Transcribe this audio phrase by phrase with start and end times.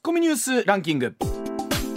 [0.00, 1.14] ッコミニュースランキング。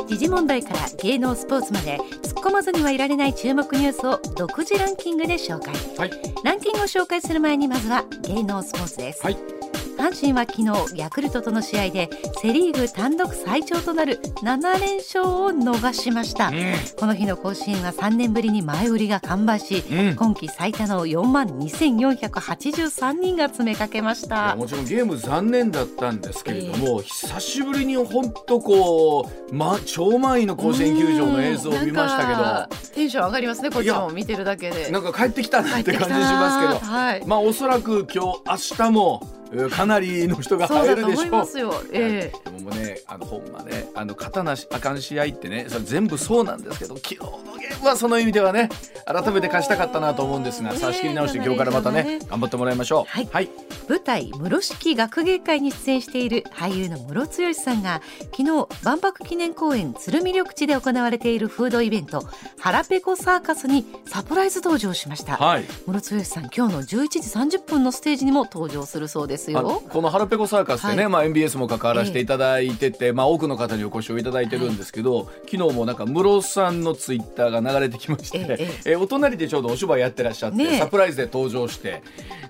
[0.07, 6.11] 時事問題から芸能スポーツまで突っ込まずにはいられない注目ニュースを独自ランキングで紹介、はい。
[6.43, 9.62] ランキングを紹介する前にまずは芸能スポーツです、はい
[9.97, 12.09] 阪神は昨日ヤクルトとの試合で
[12.41, 16.51] セ・リーグ単独最長となる7連勝を逃しました、
[16.97, 20.15] この日の甲子園は3年ぶりに前売りが完売し、うん。
[20.15, 24.55] 今季最多の4万2483人が詰めかけました。
[24.55, 32.93] もちろんゲーム残念だったんですけれども、久しぶりに本当こう、ま、超満員の甲子園球場の映像を見ましたけど。
[32.93, 34.91] テンション上がりますねこっちも見てるだけで。
[34.91, 37.23] なんか帰ってきたなって感じしますけど、はい。
[37.25, 41.11] まあおそらく今日明日もえーかなりの人が入るでしょう。
[41.13, 41.73] 思いますよ。
[41.91, 42.51] ええ。
[42.51, 48.69] でもね、あのほんまね、あの勝あかん試合ってね、それ全部そうなんですけど、昨日のゲームはその意味ではね、
[49.05, 53.05] 改めて勝ちたかったなと思うんですが、ねさあ仕切り直して今日からまたねね、頑張ってもらいましょう。
[53.07, 53.29] はい。
[53.31, 53.49] はい、
[53.89, 58.01] 舞台室式学芸会に出演している俳優のムロツヨシさんが
[58.35, 62.25] 昨日万博記念公園鶴見緑地で行われているフードイベント
[62.59, 65.37] 腹ペコサーカスにサプライズ登場しました。
[65.37, 65.65] はい。
[65.87, 69.83] ムロツヨシさん今日の11時30分のステージにも登場するそうですあのよ。
[69.89, 71.11] このハラペコサーカスでね、はい。
[71.11, 78.95] まあ MBS も関わらせていただいてて、まあ多くの方にお越しをいただいてるんですけど、昨日もなんか室さんのツイッターが流れてきまして、ええええ。
[78.95, 80.79] お隣でちょうどお芝居やってらっしゃって、ねえ。
[80.79, 82.01] サプライズで登場して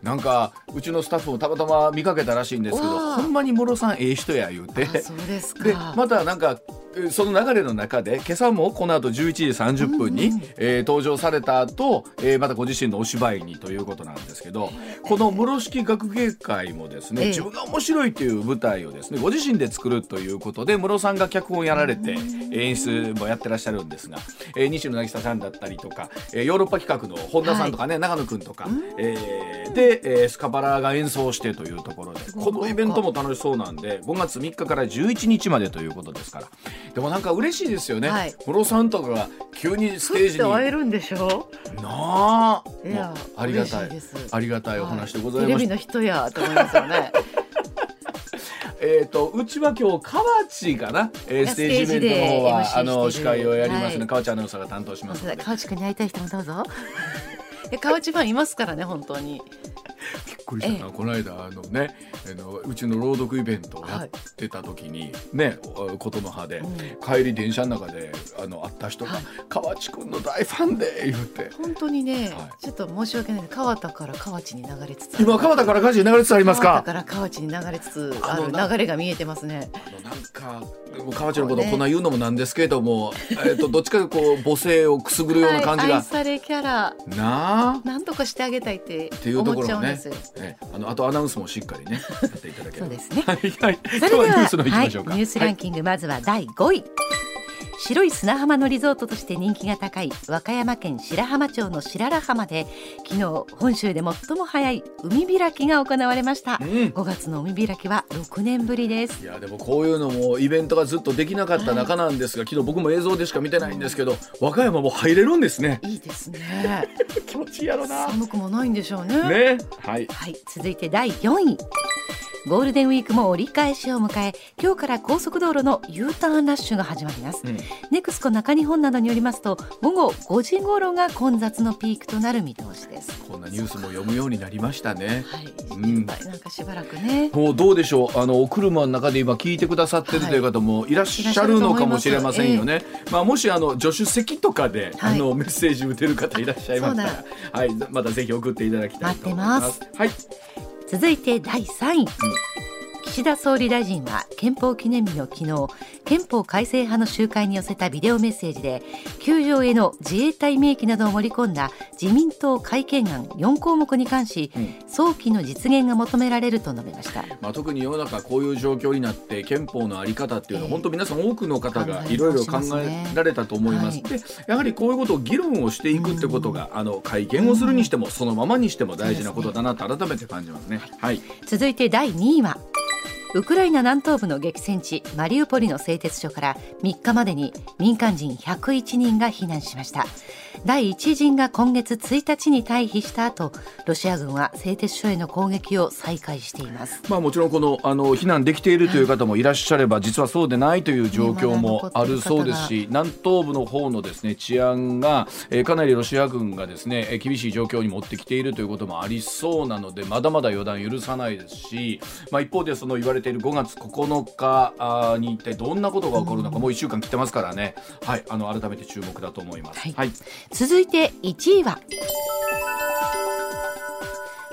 [0.02, 4.86] なんかうちのスタッフもたまたま見かけたらしいんですけどほんまに室さんええ人や言うて。
[4.86, 5.64] あそうですか。
[5.64, 6.60] でまたなんか
[6.96, 14.70] えその流れの中で今朝もこの後11時30分に、えー登場された後、えーまたご自身のお芝居にということなんですけど
[15.02, 17.28] この室式学芸会もですね、ええ。
[17.30, 22.16] 自分が面白いという舞台をですねご自身で作るということで室さんが脚本をやられて
[22.52, 24.18] 演出もやってらっしゃるんですが、
[24.56, 28.68] えー西野渚さんだったりとか、えーヨーロッパ企画の本田さんとかね、長野くんとか、
[28.98, 36.48] えーで、えースカパラが演奏してというところでこのイベントも楽しそうなんで5月3日から11日までということですから。
[36.94, 38.36] でもなんか嬉しいですよね、はい。
[38.46, 41.50] 室さんとかが急にステージに会えるんでしょ？
[41.82, 42.64] なあ。
[43.38, 43.90] ありがたい。
[44.32, 47.12] ありがたいお話でございテレビました、の人やと思いますよね。
[48.82, 54.08] えっ、とうちは今日河内かな、えー、ステージイベントの方はあの司会をやりますね、はい。
[54.08, 55.38] 河内アナウンサーが担当しますので。
[55.38, 56.64] 川内くんに会いたい人もどうぞ。
[57.72, 59.42] いや川内ファンいますからね本当に
[60.54, 61.96] くりしたな、この間あのね
[62.32, 66.62] あのうちの朗読イベントをやってた時に、ねお琴の葉で、
[67.06, 71.50] 帰り電車の中であの会った人がはい「河内くんの大ファンで」言って。
[71.58, 76.82] 本当にね、はちょっと申し訳ないけど川田から河内に流れつつ今川田から火事流れつつありますか？
[76.84, 79.70] から河内に流れつつある流れが見えてますね。
[79.74, 80.64] あのなんか
[81.16, 83.14] 河内のことをこんな言うのもなんですけれども、
[83.46, 86.04] えっとどっちかというとこう母性をくすぐるような感じが、はい。
[86.04, 86.96] 愛されキャラ。
[87.08, 87.82] なあ？
[87.84, 90.14] なんとかしてあげたいってっていうと思っちゃうんですよ。
[90.14, 90.20] ね
[90.74, 93.80] あのあとアナウンスもしっかりね やっていただければそうですねはいはい。
[94.00, 95.14] それでは今日はニュースの方行きはい、ましょうか。
[95.14, 96.84] ニュースランキング、まずは第5位
[97.86, 102.66] 白い砂浜のリゾートとして人気が高い和歌山県白浜町の白良浜で
[103.00, 103.24] 昨日
[103.58, 106.68] 本州で最も早い海開きが行われました、うん。
[106.68, 109.22] 5月の海開きは6年ぶりです。
[109.22, 115.82] いやでもこういうのもイベントがずっとできなかった中なんですが、昨日僕も映像でしか見てないんですけど和歌山も入れるんですね。
[115.84, 116.88] いいですね。
[117.28, 118.08] 気持ちいいやろな。
[118.08, 119.18] 寒くもないんでしょうね。
[119.24, 119.58] ね。
[119.80, 120.08] はい。
[120.08, 121.58] はい、続いて第4位
[122.46, 127.58] ゴールデンウィークも折り返しを迎え今日から高速道路の U ターンラッシュが始まります、うん。
[127.90, 133.24] ネクスコ中日本などによりますと午後5時頃が混雑のピークとなる見通しです。
[133.30, 135.24] こんなニュースも読むようになりましたね。
[135.28, 136.06] はい、うん。
[136.06, 137.30] なんかしばらくね。
[137.34, 138.20] もうどうでしょう。
[138.20, 140.96] あのお車の中で今聞いてくださってるという方もい。
[140.96, 142.84] らっしゃるのかもしれませんよね。
[143.10, 145.16] まあもしあの助手席とかで、はい。
[145.16, 147.74] あのメッセージ打てる方いらっしゃいましたらはい。
[147.90, 149.80] またぜひ送っていただきたいと思います。
[149.96, 150.10] はい。
[150.94, 152.06] 続いて第3位、
[153.14, 155.68] 岸田総理大臣は憲法記念日の昨日
[156.04, 158.82] 憲法改正派の集会に寄せたビデオメッセージで
[159.20, 161.70] 球場への自衛隊明記などを盛り込んだ
[162.02, 167.26] 自民党改憲案4項目に関し、うん早期の実現が求められると述べました。
[167.42, 170.72] まあ特に世の中こういう状況になって憲法のあり方っていうのは、ええ。
[170.72, 174.02] 本当皆さん多くの方がいろいろ考えられたと思います。
[174.04, 174.20] はい。
[174.20, 180.80] でやはりこういうことを議論をしていくってことが、あの会見をするにしても、そのままにしても大事なことだなと改めて感じますね。
[181.00, 181.20] はい。
[181.48, 182.60] 続いて第2位は
[183.36, 190.06] ウクライナ南東部の激戦地マリウポリの製鉄所から3日までに民間人101人が避難しました。
[190.66, 193.52] 第1陣が今月1日に退避した後
[193.86, 197.02] ロシア軍は製鉄所への攻撃を再開しています。
[197.10, 212.00] まあ、もちろんこのあの避難できているという方もいらっしゃれば、実はそうでないという状況もあるそうですし、南東部の方のですね治安が、えーかなりロシア軍がですねえー厳しい状況に持ってきているということもありそうなのでまだまだ予断許さないですし、
[212.32, 217.74] まあ、一方でその言われてている5月9日に一体どんなことが起こるのか、もう1週間切ってますからね、
[218.04, 219.80] はい、あの改めて注目だと思います。
[219.80, 219.94] はい。
[219.94, 220.12] はい。
[220.52, 221.80] 続いて1位は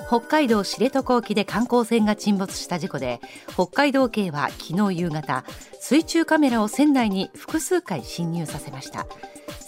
[0.07, 3.21] 北海道知床沖で観光船が沈没した事故で
[3.53, 5.45] 北海道警は昨日夕方
[5.81, 9.07] 水中カメラを船内に複数回侵入させました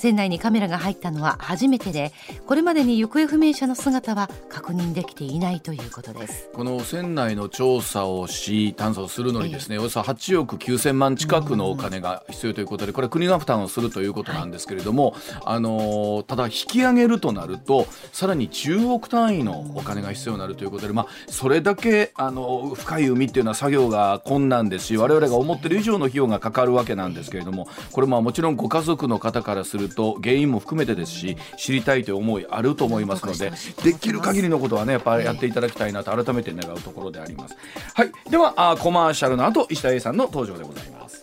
[0.02, 2.12] 船内にカメラが入ったのは初めてで
[2.49, 6.50] これまでに行方不明者の姿は確認できていないということです。
[6.52, 15.14] この船内の調査をし探査をするのにですね、およそ8億9000万近くのお金が必要ということでこれは国が負担をするということなんですけれども、
[15.44, 33.53] あのーただ引き上げるとなるとさらに10億単位のお金が必要になるということで、まあ、それだけ、あの深い海っていうのは作業が困難ですし我々が思ってる以上の費用がかかるわけなんですけれどもこれまあもちろんご家族の方からすると原因も含めてですし知りたいという思いあると思いますので
[33.83, 37.56] できる限りのことはねやっぱりやっていただきたいなと改めて願うところであります。
[37.94, 41.22] はい、ではあコマーシャルの後石田 A さんの登場でございます。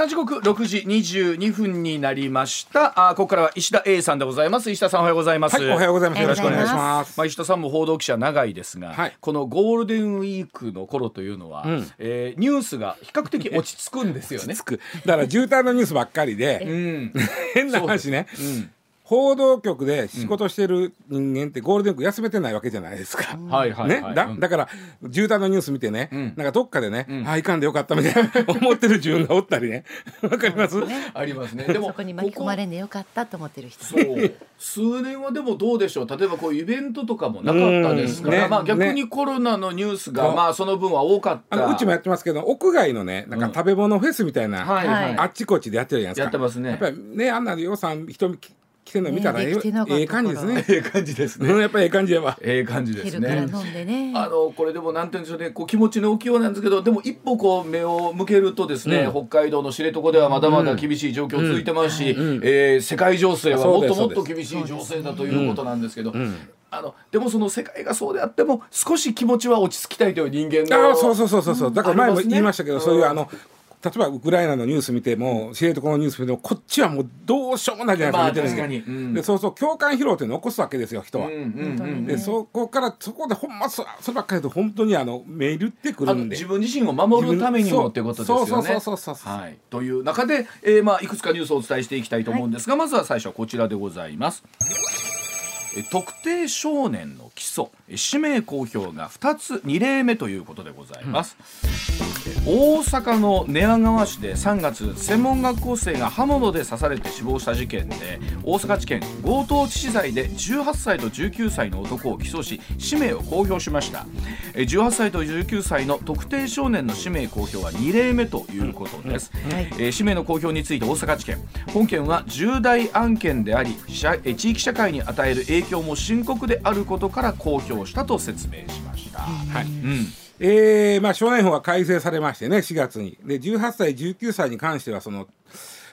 [0.00, 3.10] さあ時刻6時22分になりました。
[3.10, 4.70] あここからは石田 A さんでございます。
[4.70, 6.22] 石田さんおはようございます、はい、おはようございます。
[6.22, 7.18] よろしくお願いします。
[7.18, 9.16] まあ、石田さんも報道記者長いですが、はい。
[9.20, 11.86] このゴールデンウィークの頃というのは、ん。
[11.98, 14.54] えーニュースが比較的落ち着くんですよね。
[15.04, 17.12] だから渋滞のニュースばっかりうで、ん、
[17.52, 18.70] 変な話ね、うん
[19.10, 23.36] 報道局で仕事してる人間ってゴールデンウィーク休めてないわけじゃないですか。
[23.36, 24.38] はいはいはい、ね、だうん。
[24.38, 24.68] だから
[25.10, 26.34] 渋滞のニュース見てね、ん。
[26.36, 29.82] なんかどっかでね、あいかんでよかったみたいな 思ってる自分がおったりね。
[30.22, 30.76] わかります、
[31.12, 31.64] ありますね。
[31.64, 33.84] でもそこに巻き込まれんでよかったと思ってる人。
[33.84, 34.32] そう。
[34.56, 36.06] 数年はでもどうでしょう。
[36.06, 38.42] 例えばこういうイベントとかもなかったですから、うん。
[38.44, 38.48] ね。
[38.48, 39.06] まあ、逆にね。
[39.08, 41.66] コロナのニュースが、まあその分は多かった。
[41.66, 46.22] うちもやってますけど屋外のねなんか食べ物フェスみたいな、はいはい、あっちこっちでやってるじゃないですか。
[46.22, 46.70] やってますね。
[46.70, 48.38] やっぱりねあんな予算人
[48.90, 50.64] 来てるの見たらえねできてなかったえええ感じですね。
[50.68, 51.52] ええ感じですね。
[51.52, 52.36] うんやっぱりええ感じやわ。
[52.40, 54.12] ええ感じですね。
[54.16, 55.50] あのこれでもなんて言うんでしょうね。
[55.50, 59.28] こう気持ちの浮世なんですけどでも一歩こう目を向けるとですね、うん。
[59.28, 66.36] 北海道の知床ではまだまだ厳しい状況続いてますし、うんえー世界情勢はもっともっと厳しい情勢だということなんですけど、ん。
[66.72, 71.72] あのでもその世界がそうであっても少し気持ちは落ち着きたいという人間のああそうそうそうそうそう。
[71.72, 73.28] だから前も言いましたけど、うんそういうあの
[73.82, 81.28] 例えばウクライナのニュース見ても知床のニュース見てもこっちはもうどうしようもないじゃないですか、まあ見てるんでそうそう共感疲労っていうのを起こすわけですよ人は。
[82.06, 88.46] でそこからそこでほんまそそればっかりだと本当にあのメールってくるんで自分自身を守るためにもってことですよね。
[88.46, 94.42] そうそうそうそうそうはい、という中で、えーまあ、いくつかニュースをお伝えしていきたいと思うんですが、まずは最初はこちらでございます。
[95.76, 97.70] え特定少年の起訴。
[97.90, 101.36] え氏名公表が2つ2例目ということでございます、
[102.46, 114.06] え大阪の寝屋川市で3月専門学校生が刃物で刺されて死亡した事件で大阪地検強盗致死罪で18歳と19歳の男を起訴し氏名を公表しました。
[114.54, 119.66] え18歳と19歳の特定少年の氏名公表は2例目ということです、はい。
[119.78, 121.46] えー氏名の公表について大阪地検。
[121.72, 123.74] 本件は重大案件であり
[124.36, 129.64] 地域社会に与える影響も深刻であることから公表したと説明しました、はい。
[129.64, 130.06] うん。
[130.42, 133.18] えーまあ、少年法が改正されましてね4月に。
[133.24, 135.28] で18歳19歳に関してはその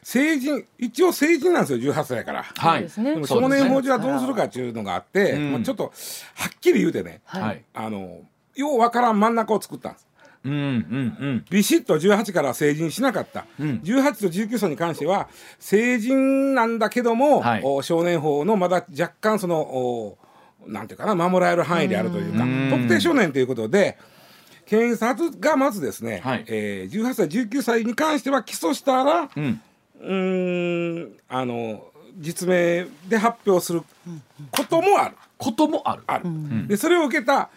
[0.03, 2.43] 成人一応成人なんですよ18歳から。
[2.43, 2.83] はい。
[2.83, 3.13] ですね。
[3.13, 5.51] でも少年法上はどうするかっていうのがあって、うん。
[5.51, 7.63] まあ、ちょっとはっきり言うてね、はいはい。
[7.73, 8.21] あの
[8.55, 10.06] ようわからん真ん中を作ったんです。
[10.47, 11.45] うんうんうん。
[11.49, 13.81] ビシッと18から成人しなかった、うん。
[13.83, 15.27] 18と19歳に関しては
[15.59, 17.61] 成人なんだけども、はい。
[17.63, 20.17] お少年法のまだ若干そのお
[20.65, 22.69] なんていうかな守られる範囲であるというかうん。
[22.71, 23.97] 特定少年ということで
[24.65, 26.45] 検察がまずですね、はい。
[26.47, 29.61] えー18歳19歳に関しては起訴したらうん。
[30.03, 31.83] んあの
[32.17, 33.81] 実名で発表する
[34.51, 35.15] こともある。
[35.37, 36.03] こともある。
[36.07, 36.67] ある、ん。
[36.67, 37.49] でそれを受けた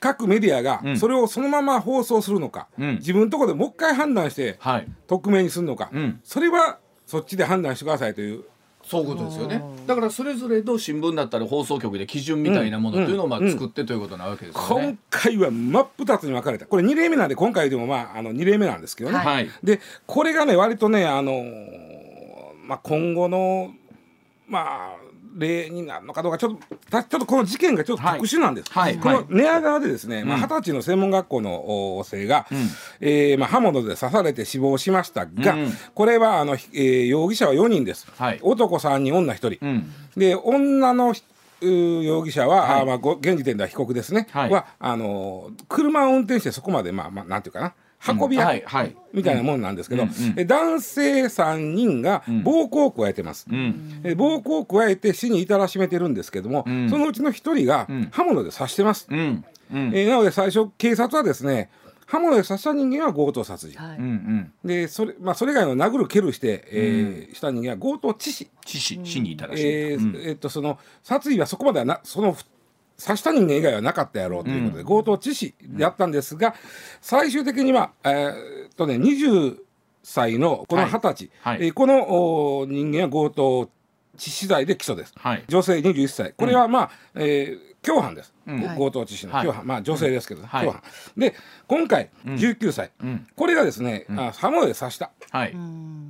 [0.00, 0.96] 各メディアがうん。
[0.98, 2.94] それをそのまま放送するのか、うん。
[2.96, 4.88] 自分のところでもう一回判断してはい。
[5.06, 6.20] 匿名にするのか、うん。
[6.24, 8.44] それはそっちで判断してくださいという。
[8.84, 9.62] そういうことですよね。
[9.86, 13.52] だからそれぞれの新聞だったり放送局で基準みたいなものというのをまあうん。
[13.52, 16.66] 作ってということなわけですよ今ね、回は真っ二つに分かれた。
[16.66, 19.48] これ2例目なんで今回でもまああの2例目なんですけどね、はい。
[19.62, 21.92] でこれがね割とねあのー
[22.64, 23.72] まあ、今後の
[24.48, 24.96] まあ
[25.34, 28.70] 例になるのかどうかちょっとたちょっとこの事件がちょっと特殊なんです。
[28.72, 32.58] はいはいこの寝屋川でですね、二十歳の専門学校のお生が、うん
[33.00, 38.06] えーまあ、刃物で刺されて死亡しましたが、うんこれはあの、えー容疑者は4人です。
[38.16, 39.58] はい男3人女1人。
[39.60, 41.14] うんで女の
[41.60, 47.74] 容疑者は、はいあーまあ、ご現時点では被告ですね、はいはあのー車を運転してそこまで、まあまあ、なんていうかな
[48.08, 48.96] 運び屋、はいはい。
[49.12, 50.34] みたいなもんなんですけど、うんうん。
[50.36, 52.42] え男性3人がん。
[52.42, 53.46] 暴行を加えてます。
[53.50, 56.90] う暴行を加えて死に至らしめてるんですけども、うん。
[56.90, 58.08] そのうちの1人がうん。
[58.10, 59.06] 刃物で刺してます。
[59.10, 59.44] うん。
[59.72, 59.92] うん。
[59.94, 61.70] えーなので最初警察はですね
[62.06, 64.66] 刃物で刺した人間は強盗殺人、はい。
[64.66, 70.28] でそれ,、まあ、それ以外の殴る蹴るして、えーした人間は強盗致死、致死死に至らしい、えーうん。
[70.28, 72.36] えっとその殺意はそこまではなその
[73.04, 76.54] 刺した人間以外はなかったやろうということで、強盗致死やったんですが、
[77.00, 79.56] 最終的には、えーっとね20
[80.02, 81.56] 歳のこの二十歳、はい。
[81.58, 83.70] はいえーこのお人間は強盗
[84.16, 85.12] 致死罪で起訴です。
[85.16, 85.44] はい。
[85.48, 86.32] 女性21歳。
[86.36, 88.60] これはまあ、えー共犯です、うん。
[88.76, 89.42] ご強盗致死のはい。
[89.44, 90.48] 共犯、まあ女性ですけど、ね。
[90.48, 90.66] はい。
[90.66, 90.82] 共犯。
[91.16, 91.34] で
[91.66, 93.26] 今回19歳、うん。
[93.34, 95.10] これがですね、あ刃物で刺した。
[95.30, 95.56] はい、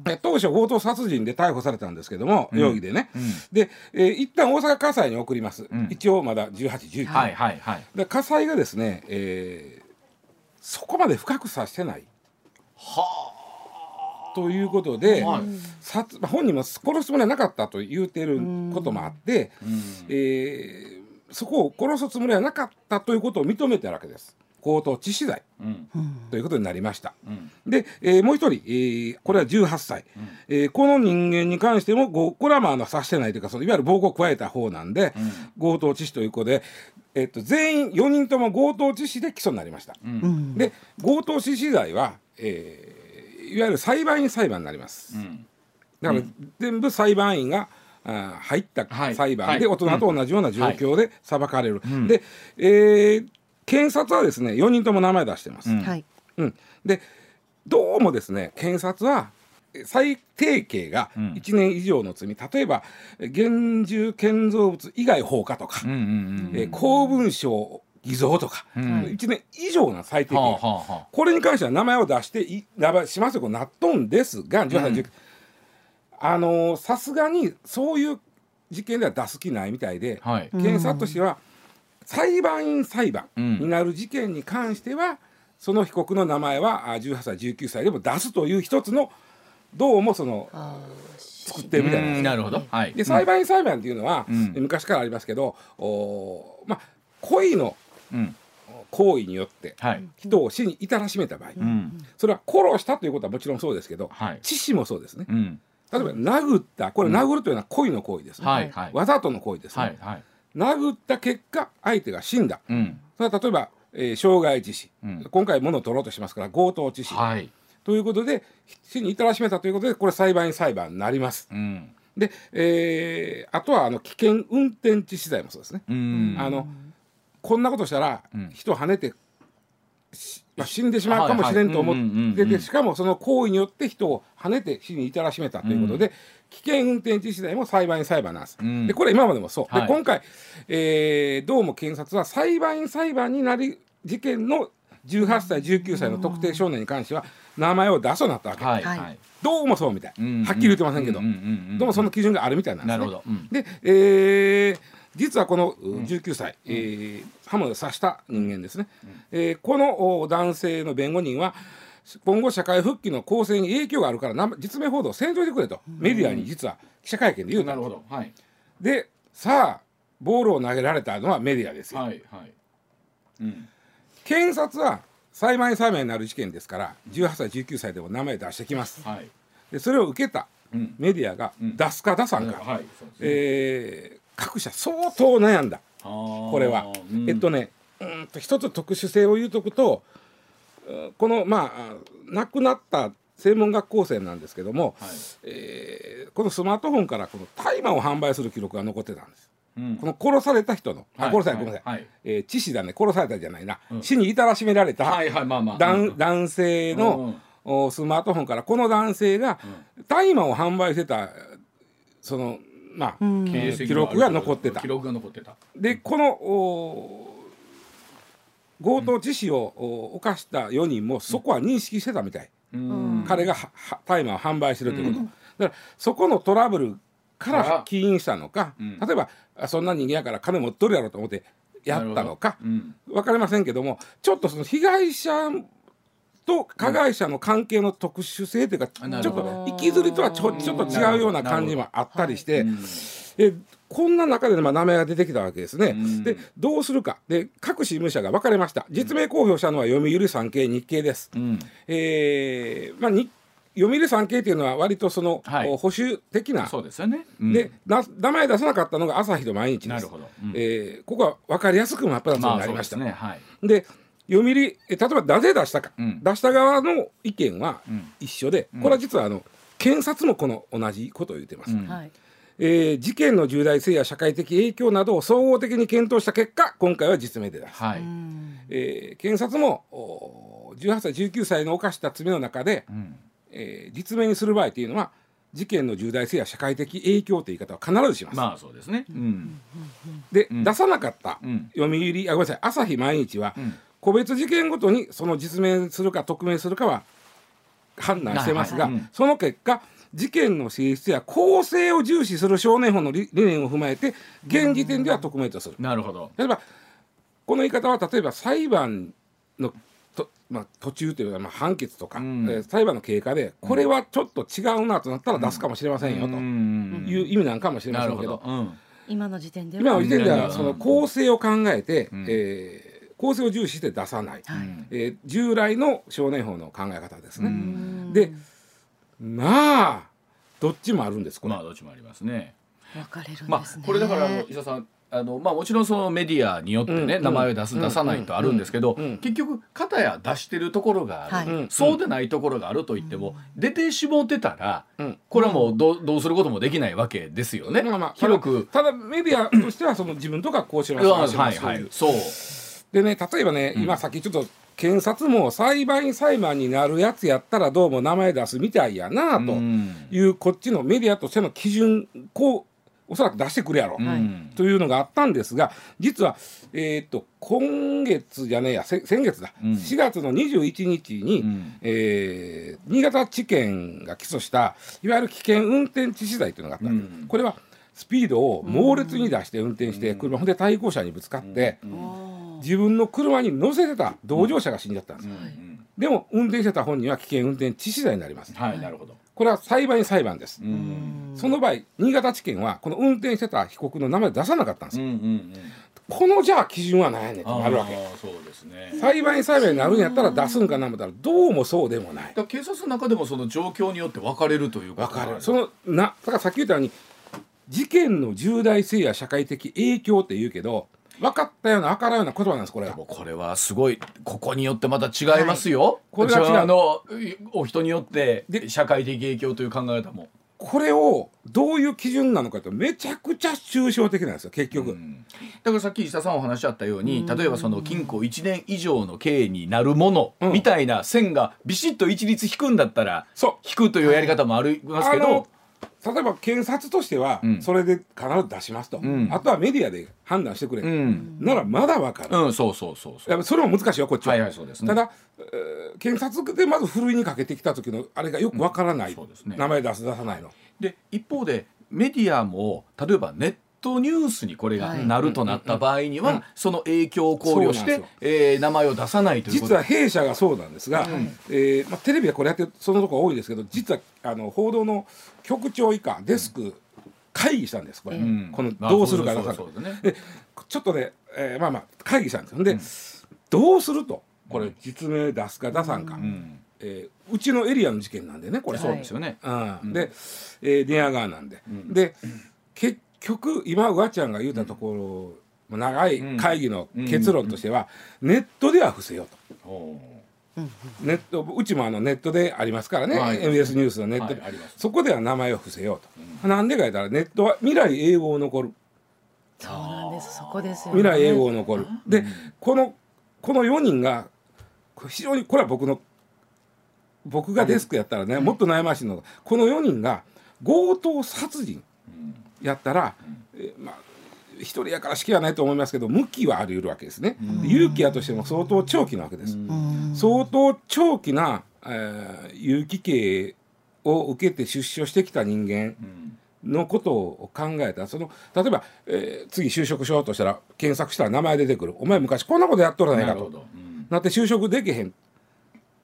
[0.07, 3.23] え当初強盗殺人で逮捕されたんですけども、容疑でね、うん。
[3.53, 5.89] で、えー一旦大阪家裁に送ります、ん。
[5.91, 7.85] 一応まだ1819、はいはいはい。
[7.95, 9.83] で家裁がですね、えー
[10.61, 12.05] そこまで深く刺してない。
[14.35, 15.43] ということで、はい。
[15.81, 18.41] 殺まあ本人も殺すつもりはなかったと言うてる
[18.73, 19.51] こともあって、
[20.09, 21.02] えー
[21.33, 24.37] そこを殺すつもりはなかったということを認めたわけです。
[24.63, 25.43] 強盗致死罪。
[25.61, 25.89] うん。
[26.31, 27.15] ということになりました。
[27.27, 27.51] うん。
[27.67, 30.05] で、えーもう一人、えーこれは18歳、
[30.49, 35.13] えーこの人間に関してもごこれはまああの刺してないというかそのいわゆる暴行を加えた方なんで、
[35.59, 36.63] 強盗致死ということで、
[37.17, 39.95] えっと全員4人とも強盗致死で起訴になりました。
[40.05, 40.55] うん。
[40.57, 40.73] で
[41.03, 43.03] 強盗致死罪は、えー
[43.53, 45.15] いわゆる裁判員裁判になります。
[45.17, 45.45] うん。
[46.01, 46.23] だから
[46.61, 47.69] 全部裁判員が
[48.05, 49.15] あー入ったはい。
[49.15, 49.59] 裁判。
[49.59, 49.75] ではい。
[49.75, 51.81] 大人と同じような状況で裁かれる。
[51.87, 52.07] ん。
[52.07, 52.23] で、
[52.57, 53.29] えー
[53.65, 55.71] 検察はですね4人とも名前出してます。
[55.71, 56.55] うん。
[56.85, 57.01] で
[57.67, 59.31] どうもですね検察は
[59.87, 61.33] 最低刑がうん。
[61.35, 62.83] 1年以上の罪、例えば
[63.19, 65.81] 現住建造物以外放火とか、
[66.71, 68.85] 公文書偽造とか、うん。
[69.05, 73.49] 1年以上の最低刑、はあはあはこれに関しては名前を出してい名前しますよ。
[73.49, 75.07] なっとんですが18、うん19
[76.25, 78.19] あのーさすがにそういう
[78.71, 80.51] 事件では出す気ないみたいで、あはい。
[80.51, 81.37] 検察としては
[82.05, 85.19] 裁判員裁判うんになる事件に関しては、
[85.59, 89.11] その被告の名前はあ18歳19歳でも出すという一つの
[89.75, 90.79] どうもそのあ
[91.19, 92.23] 作ってるみたいな。
[92.31, 92.63] なるほど。
[92.71, 92.95] はい。
[92.95, 94.53] で裁判員裁判っていうのは、うん。
[94.57, 96.81] 昔からありますけどおまあ
[97.21, 97.77] 故意の
[98.13, 98.35] うん。
[98.91, 100.05] 行為によってはい。
[100.19, 101.99] 人を死に至らしめた場合、うん。
[102.19, 104.41] それは殺したということはもちろんそうですけど、はい。
[104.43, 105.25] 致死もそうですね。
[105.29, 105.61] うん
[105.93, 106.91] 例えば殴った。
[106.91, 108.91] これ殴るというのは故意の行為ですね、はいはい。
[108.93, 110.23] わざとの行為ですね、はいはい。
[110.57, 112.61] 殴った結果相手が死んだ。
[112.69, 112.99] うん。
[113.17, 115.25] それは例えば、えー傷害致死、うん。
[115.31, 117.51] 今回物を取ろうとしますから強盗致死、はい。
[117.85, 118.43] ということで
[118.85, 121.49] 死に至らしめたということでこれ裁判員裁判になります。
[121.51, 121.91] うん。
[122.17, 125.83] で、えーあとはあの危険運転致死罪もそうですね。
[125.89, 126.37] うん。
[126.39, 126.67] あの
[127.43, 128.51] こんなことしたらうん。
[128.55, 129.13] 人を跳ねて、
[130.13, 136.13] しまあ、死んでしまうかもしれんと思ってしかもその行為によって人を跳ねて死に至らしめたということで、
[136.51, 138.59] 危険運転致死罪も裁判員裁判なんです。
[138.61, 138.87] うん。
[138.87, 139.67] でこれ今までもそう。
[139.75, 139.83] はい。
[139.83, 140.21] で今回、
[140.69, 144.71] えーどうも検察は裁判員裁判になり事件の
[145.07, 147.25] 18歳19歳の特定少年に関しては
[147.57, 148.83] 名前を出そうなったわけ、はい。
[148.85, 148.99] はい。
[148.99, 149.19] はい。
[149.43, 152.99] どうもそうみたい、うんはっきり言ってませんけど、うんうんうんうんどうもその基準があるみたいなんですね。
[152.99, 153.23] なるほど。
[153.27, 153.49] うん。
[153.49, 154.79] で、えー
[155.17, 158.87] 実はこのう19歳、えー刃物で刺した人間ですね、
[159.31, 161.55] えーこのお男性の弁護人は
[162.25, 168.03] 今後社会復帰の構成に影響があるからな実名報道せんといてくれと、メディアに実は記者会見で言うたなるほど。
[168.09, 168.33] はい。
[168.81, 169.81] でさあ
[170.21, 172.51] ボールを投げられたのはメディアですよ、はいはい。
[173.43, 173.69] うん。
[174.25, 175.01] 検察は
[175.33, 179.03] 裁判員裁判になる事件ですから18歳19歳でも名前出してきます。
[179.03, 179.29] はい。
[179.71, 180.95] でそれを受けたうん。
[180.99, 181.77] メディアがうん。
[181.77, 183.21] 出すか出さんか、はいそうですね。
[183.21, 185.81] えー各社相当悩んだ。
[186.03, 186.87] ここれは、
[187.29, 187.71] えっとね
[188.01, 190.03] うーんと一つ特殊性を言うとくと
[190.89, 191.95] うんこのまあ
[192.27, 195.11] 亡くなった専門学校生なんですけども、はい。
[195.45, 199.51] えーこのスマートフォンからこの大麻を販売する記録が残ってたんです。
[199.77, 199.97] うん。
[199.97, 202.07] この殺された人の、あはい殺されたごめんなさい、はい。
[202.25, 202.95] えー致死だね。
[202.99, 204.03] 殺されたじゃないな、うん。
[204.03, 205.77] 死に至らしめられた、はいはいまあまあ。
[205.77, 207.35] 男男性の、
[207.65, 209.59] おスマートフォンからこの男性が
[210.09, 211.29] 大麻を販売してた
[212.21, 212.59] その
[212.95, 214.81] まあ、う記録が残ってた。
[214.81, 215.57] 記録が残ってた。
[215.77, 217.33] でこのお
[218.83, 223.25] 強盗致死をお犯した4人もそこは認識してたみたい、うん。
[223.27, 225.27] 彼がはは大麻を販売してるということ、
[225.65, 226.99] だからそこのトラブル
[227.39, 228.99] かからら起因したのか、うん。
[228.99, 231.45] 例えばあそんな人間やから金持っとるやろと思って
[231.85, 232.57] やったのか。
[232.63, 232.95] うん。
[233.07, 235.31] 分かりませんけどもちょっとその被害者
[236.45, 242.79] と加害者の関係の特殊性というか、ちょっと行きずりとはちょちょっと違うような感じもあったりして、うん
[243.39, 243.55] え
[243.89, 245.89] こんな中で、まあ、名前が出てきたわけですね。
[245.89, 246.25] うん。
[246.25, 247.19] でどうするか。
[247.29, 248.87] で各新聞社が分かれました。
[248.91, 251.31] 実名公表したのは読売産経日経です。
[251.35, 251.59] うん。
[251.87, 253.29] えーまあ、に
[253.77, 255.77] 読売産経っていうのは割とその、はい。
[255.77, 256.69] 保守的な。
[256.69, 257.27] そうですよね。
[257.39, 257.53] うん。
[257.53, 259.89] でな名前出さなかったのが朝日と毎日です。
[259.89, 260.29] なるほど。
[260.43, 260.53] うん。
[260.55, 263.13] えーここは分かりやすく真っ二つになりました、そうですね。
[263.13, 263.41] はい。
[264.33, 266.21] で読売え例えばなぜ出したか、うん。
[266.23, 268.13] 出した側の意見はうん。
[268.21, 269.43] 一緒で、これは実はあの
[269.79, 271.87] 検察もこの同じことを言ってます、うん。
[271.87, 272.11] はい。
[272.59, 278.01] えー事件の重大性や社会的影響などを総合的に検討した結果今回は実名で出す、はい。
[278.01, 278.59] うん。
[278.69, 283.17] えー検察もおー18歳19歳の犯した罪の中で、うん。
[283.51, 285.11] えー実名にする場合というのは
[285.53, 289.05] 事件の重大性や社会的影響という言い方は必ずします、まあそうですね。
[289.11, 289.61] うん。
[290.33, 290.65] で、うん。
[290.65, 291.71] 出さなかったうん。
[291.77, 292.59] 読売あごめんなさい。
[292.63, 297.05] 朝日毎日は、うん個別事件ごとにその実名するか匿名するかは
[297.97, 298.93] 判断してますが、はい。
[298.95, 299.09] はいうん。
[299.13, 299.81] その結果
[300.13, 304.13] 事件の性質や公正を重視する少年法の理理念を踏まえて
[304.45, 305.77] 現時点では匿名とする。
[305.79, 306.33] なるほど。
[306.37, 306.61] 例えば
[307.47, 309.15] この言い方は例えば裁判
[309.61, 309.73] の
[310.17, 312.51] と、まあ、途中というか、まあ、判決とか、うん。
[312.51, 316.37] えー裁判の経過でこれはちょっと違うなとなったら出すかもしれませんよと。
[316.37, 317.05] うん。
[317.07, 318.43] いう意味なんかもしれませんけど。
[318.45, 318.51] ど。
[318.51, 318.79] うん。
[319.07, 319.81] 今の時点では。
[319.81, 322.27] 今の時点でうんはその公正を考えて、うん。
[322.29, 322.92] えー
[323.23, 324.69] 公正を重視して出さない、はい。
[324.91, 327.49] えー従来の少年法の考え方ですね。
[327.49, 328.13] うん。
[328.13, 328.33] で
[329.21, 330.03] まあ
[330.59, 332.55] どっちもあるんですこれ、まあどっちもありますね。
[332.93, 337.23] 分かれるんですね、まあこれだからあの伊沢さんあのまあもちろんそのメディアによってね、うん。
[337.23, 337.83] 名前を出す、うん。
[337.83, 339.05] 出さないとあるんですけど、うん。
[339.05, 339.19] うん。
[339.19, 341.47] 結局片や出してるところがある、はい。
[341.47, 341.69] うん。
[341.69, 345.19] そうでないところがあると言っても、出てしもってたら、うん。
[345.29, 347.83] これはもうどうどうすることもできないわけですよね。
[347.83, 348.69] まあまあ広く。
[348.73, 351.77] ただメディアとしてはその自分とかこうしますああしますはいはい。
[351.77, 351.89] という。
[351.93, 352.13] そう。
[352.93, 353.83] でね例えばね、うん。
[353.85, 354.47] 今さっきちょっと
[354.77, 360.07] 検察も裁判員裁判になるやつやったらどうも名前出すみたいやなとうん。
[360.11, 362.73] いうこっちのメディアとしての基準こう
[363.09, 363.99] おそらく出してくるやろ、
[364.57, 365.71] というのがあったんですが
[366.01, 366.35] 実は、
[366.73, 369.73] えーっと今月じゃねえやせ先月だ、うん。
[369.73, 371.75] 4月の21日に、うん。
[371.83, 376.87] えー新潟地検が起訴したいわゆる危険運転致死罪というのがあった。
[376.89, 377.27] うん。
[377.29, 377.57] これは
[377.93, 385.35] スピードを猛烈に出して運転して車、で対向車にぶつかって、おー自分の車に乗せてた同乗者が死んじゃったんです、うん。
[385.35, 389.15] うんでも運転してた本人は危険運転致死罪になります、はいなるほど。
[389.35, 391.33] これは裁判員裁判です、うん。
[391.37, 394.99] その場合新潟地検はこの運転してた被告の名前を出さなかったんです。
[394.99, 395.53] よ、うんうんうん。
[396.09, 397.95] このじゃあ基準は何やねんってなるわけ。
[397.95, 398.95] あーそうですね。
[398.99, 402.35] 裁判員裁判になるんやったら出すんかな思ったらどうもそうでもない。
[402.49, 405.41] 警察の中でもその状況によって分かれるということ分かる。
[405.41, 406.91] そのなだからさっき言ったように
[407.69, 410.89] 事件の重大性や社会的影響って言うけど
[411.21, 416.57] 分かったような分からんような言葉なんですこれがもうこれはすごいここによってまた違いますよ、これは違う。
[416.57, 417.03] あの
[417.53, 420.29] お人によってで社会的影響という考え方も、
[420.63, 425.27] これをどういう基準なのかとめちゃくちゃ抽象的なんですよ結局、うん。
[425.65, 430.53] だからさっき石田さんお話しあったように例えばその禁錮1年以上の刑になるものうん。
[430.53, 433.69] みたいな線がビシッと一律引くんだったらそう。
[433.69, 435.49] 引くというやり方もありますけど
[436.05, 437.63] 例えば検察としてはうん。
[437.63, 439.29] それで必ず出しますと、ん。
[439.31, 443.31] あとはメディアで判断してくれ、うん、ならまだ分かる、うん、そうそうそうそう。
[443.31, 444.89] やっぱそれも難しいよこっちは、はいはいそうですね。
[444.89, 449.57] ただ、えー検察でまずふるいにかけてきた時のあれがよく分からない、そうですね。
[449.57, 450.51] 名前出す出さないの。
[450.81, 459.75] で一方でメディアも例えばネットニュースにこれがなるとなった場合には、うんその影響を考慮してえー名前を出さないということ。
[459.75, 461.07] 実は弊社がそうなんですが、
[461.51, 465.07] えーまあ、テレビはこれやってるそのところ多いですけど実はあの報道の
[465.43, 466.75] 局長以下デスク
[467.33, 468.51] 会議したんですこれ、うん。
[468.53, 469.99] このまあどうするかないかそうそうそうね。
[470.03, 470.17] で
[470.69, 472.63] ちょっとね、えーまあまあ会議したんですよ。
[472.63, 472.79] で、
[473.51, 476.61] どうするとこれ実名出すか出さんか、うん。
[476.81, 479.93] えーうちのエリアの事件なんでねこれ、そうですよね、うん。
[479.93, 480.11] で、
[480.61, 481.93] えー、寝屋川なんで、ん。
[481.93, 482.15] で
[482.75, 485.35] 結局今うわちゃんが言うたとこ
[485.71, 487.89] ろ、長い会議の結論としては、
[488.21, 489.69] ネットでは伏せようと。
[489.69, 490.01] お
[491.01, 493.43] ネットうちもあのネットでありますからね、はい。
[493.43, 494.75] MBS ニュースのネットで、はいあります。
[494.77, 498.73] そこでは名前を伏せようと、なんでか言ったらネットは未来永劫残る。
[499.59, 501.03] そうなんですそこですよね。
[501.03, 502.25] 未来永劫残る、で
[502.61, 502.95] この
[503.41, 504.27] この4人が
[505.09, 506.01] 非常にこれは僕の
[507.25, 510.23] 僕がデスクやったらね、もっと悩ましいのがこの4人が
[510.63, 511.83] 強盗殺人
[512.63, 513.15] やったら、
[513.55, 513.95] えーまあ
[514.59, 520.13] 一人やから死刑はないと思いますけど無期はあり得るわけですね、で有期やとしても相当長期なわけです、うん。
[520.15, 523.57] 相当長期な、えー有期刑
[524.05, 525.97] を受けて出所してきた人間
[526.65, 526.73] うん。
[526.73, 528.03] のことを考えた。
[528.03, 531.95] らその例えば、えー次就職しようとしたら検索したら名前出てくる。
[531.99, 533.65] お前昔こんなことやっとるやないかと。
[534.11, 535.13] なって就職できへん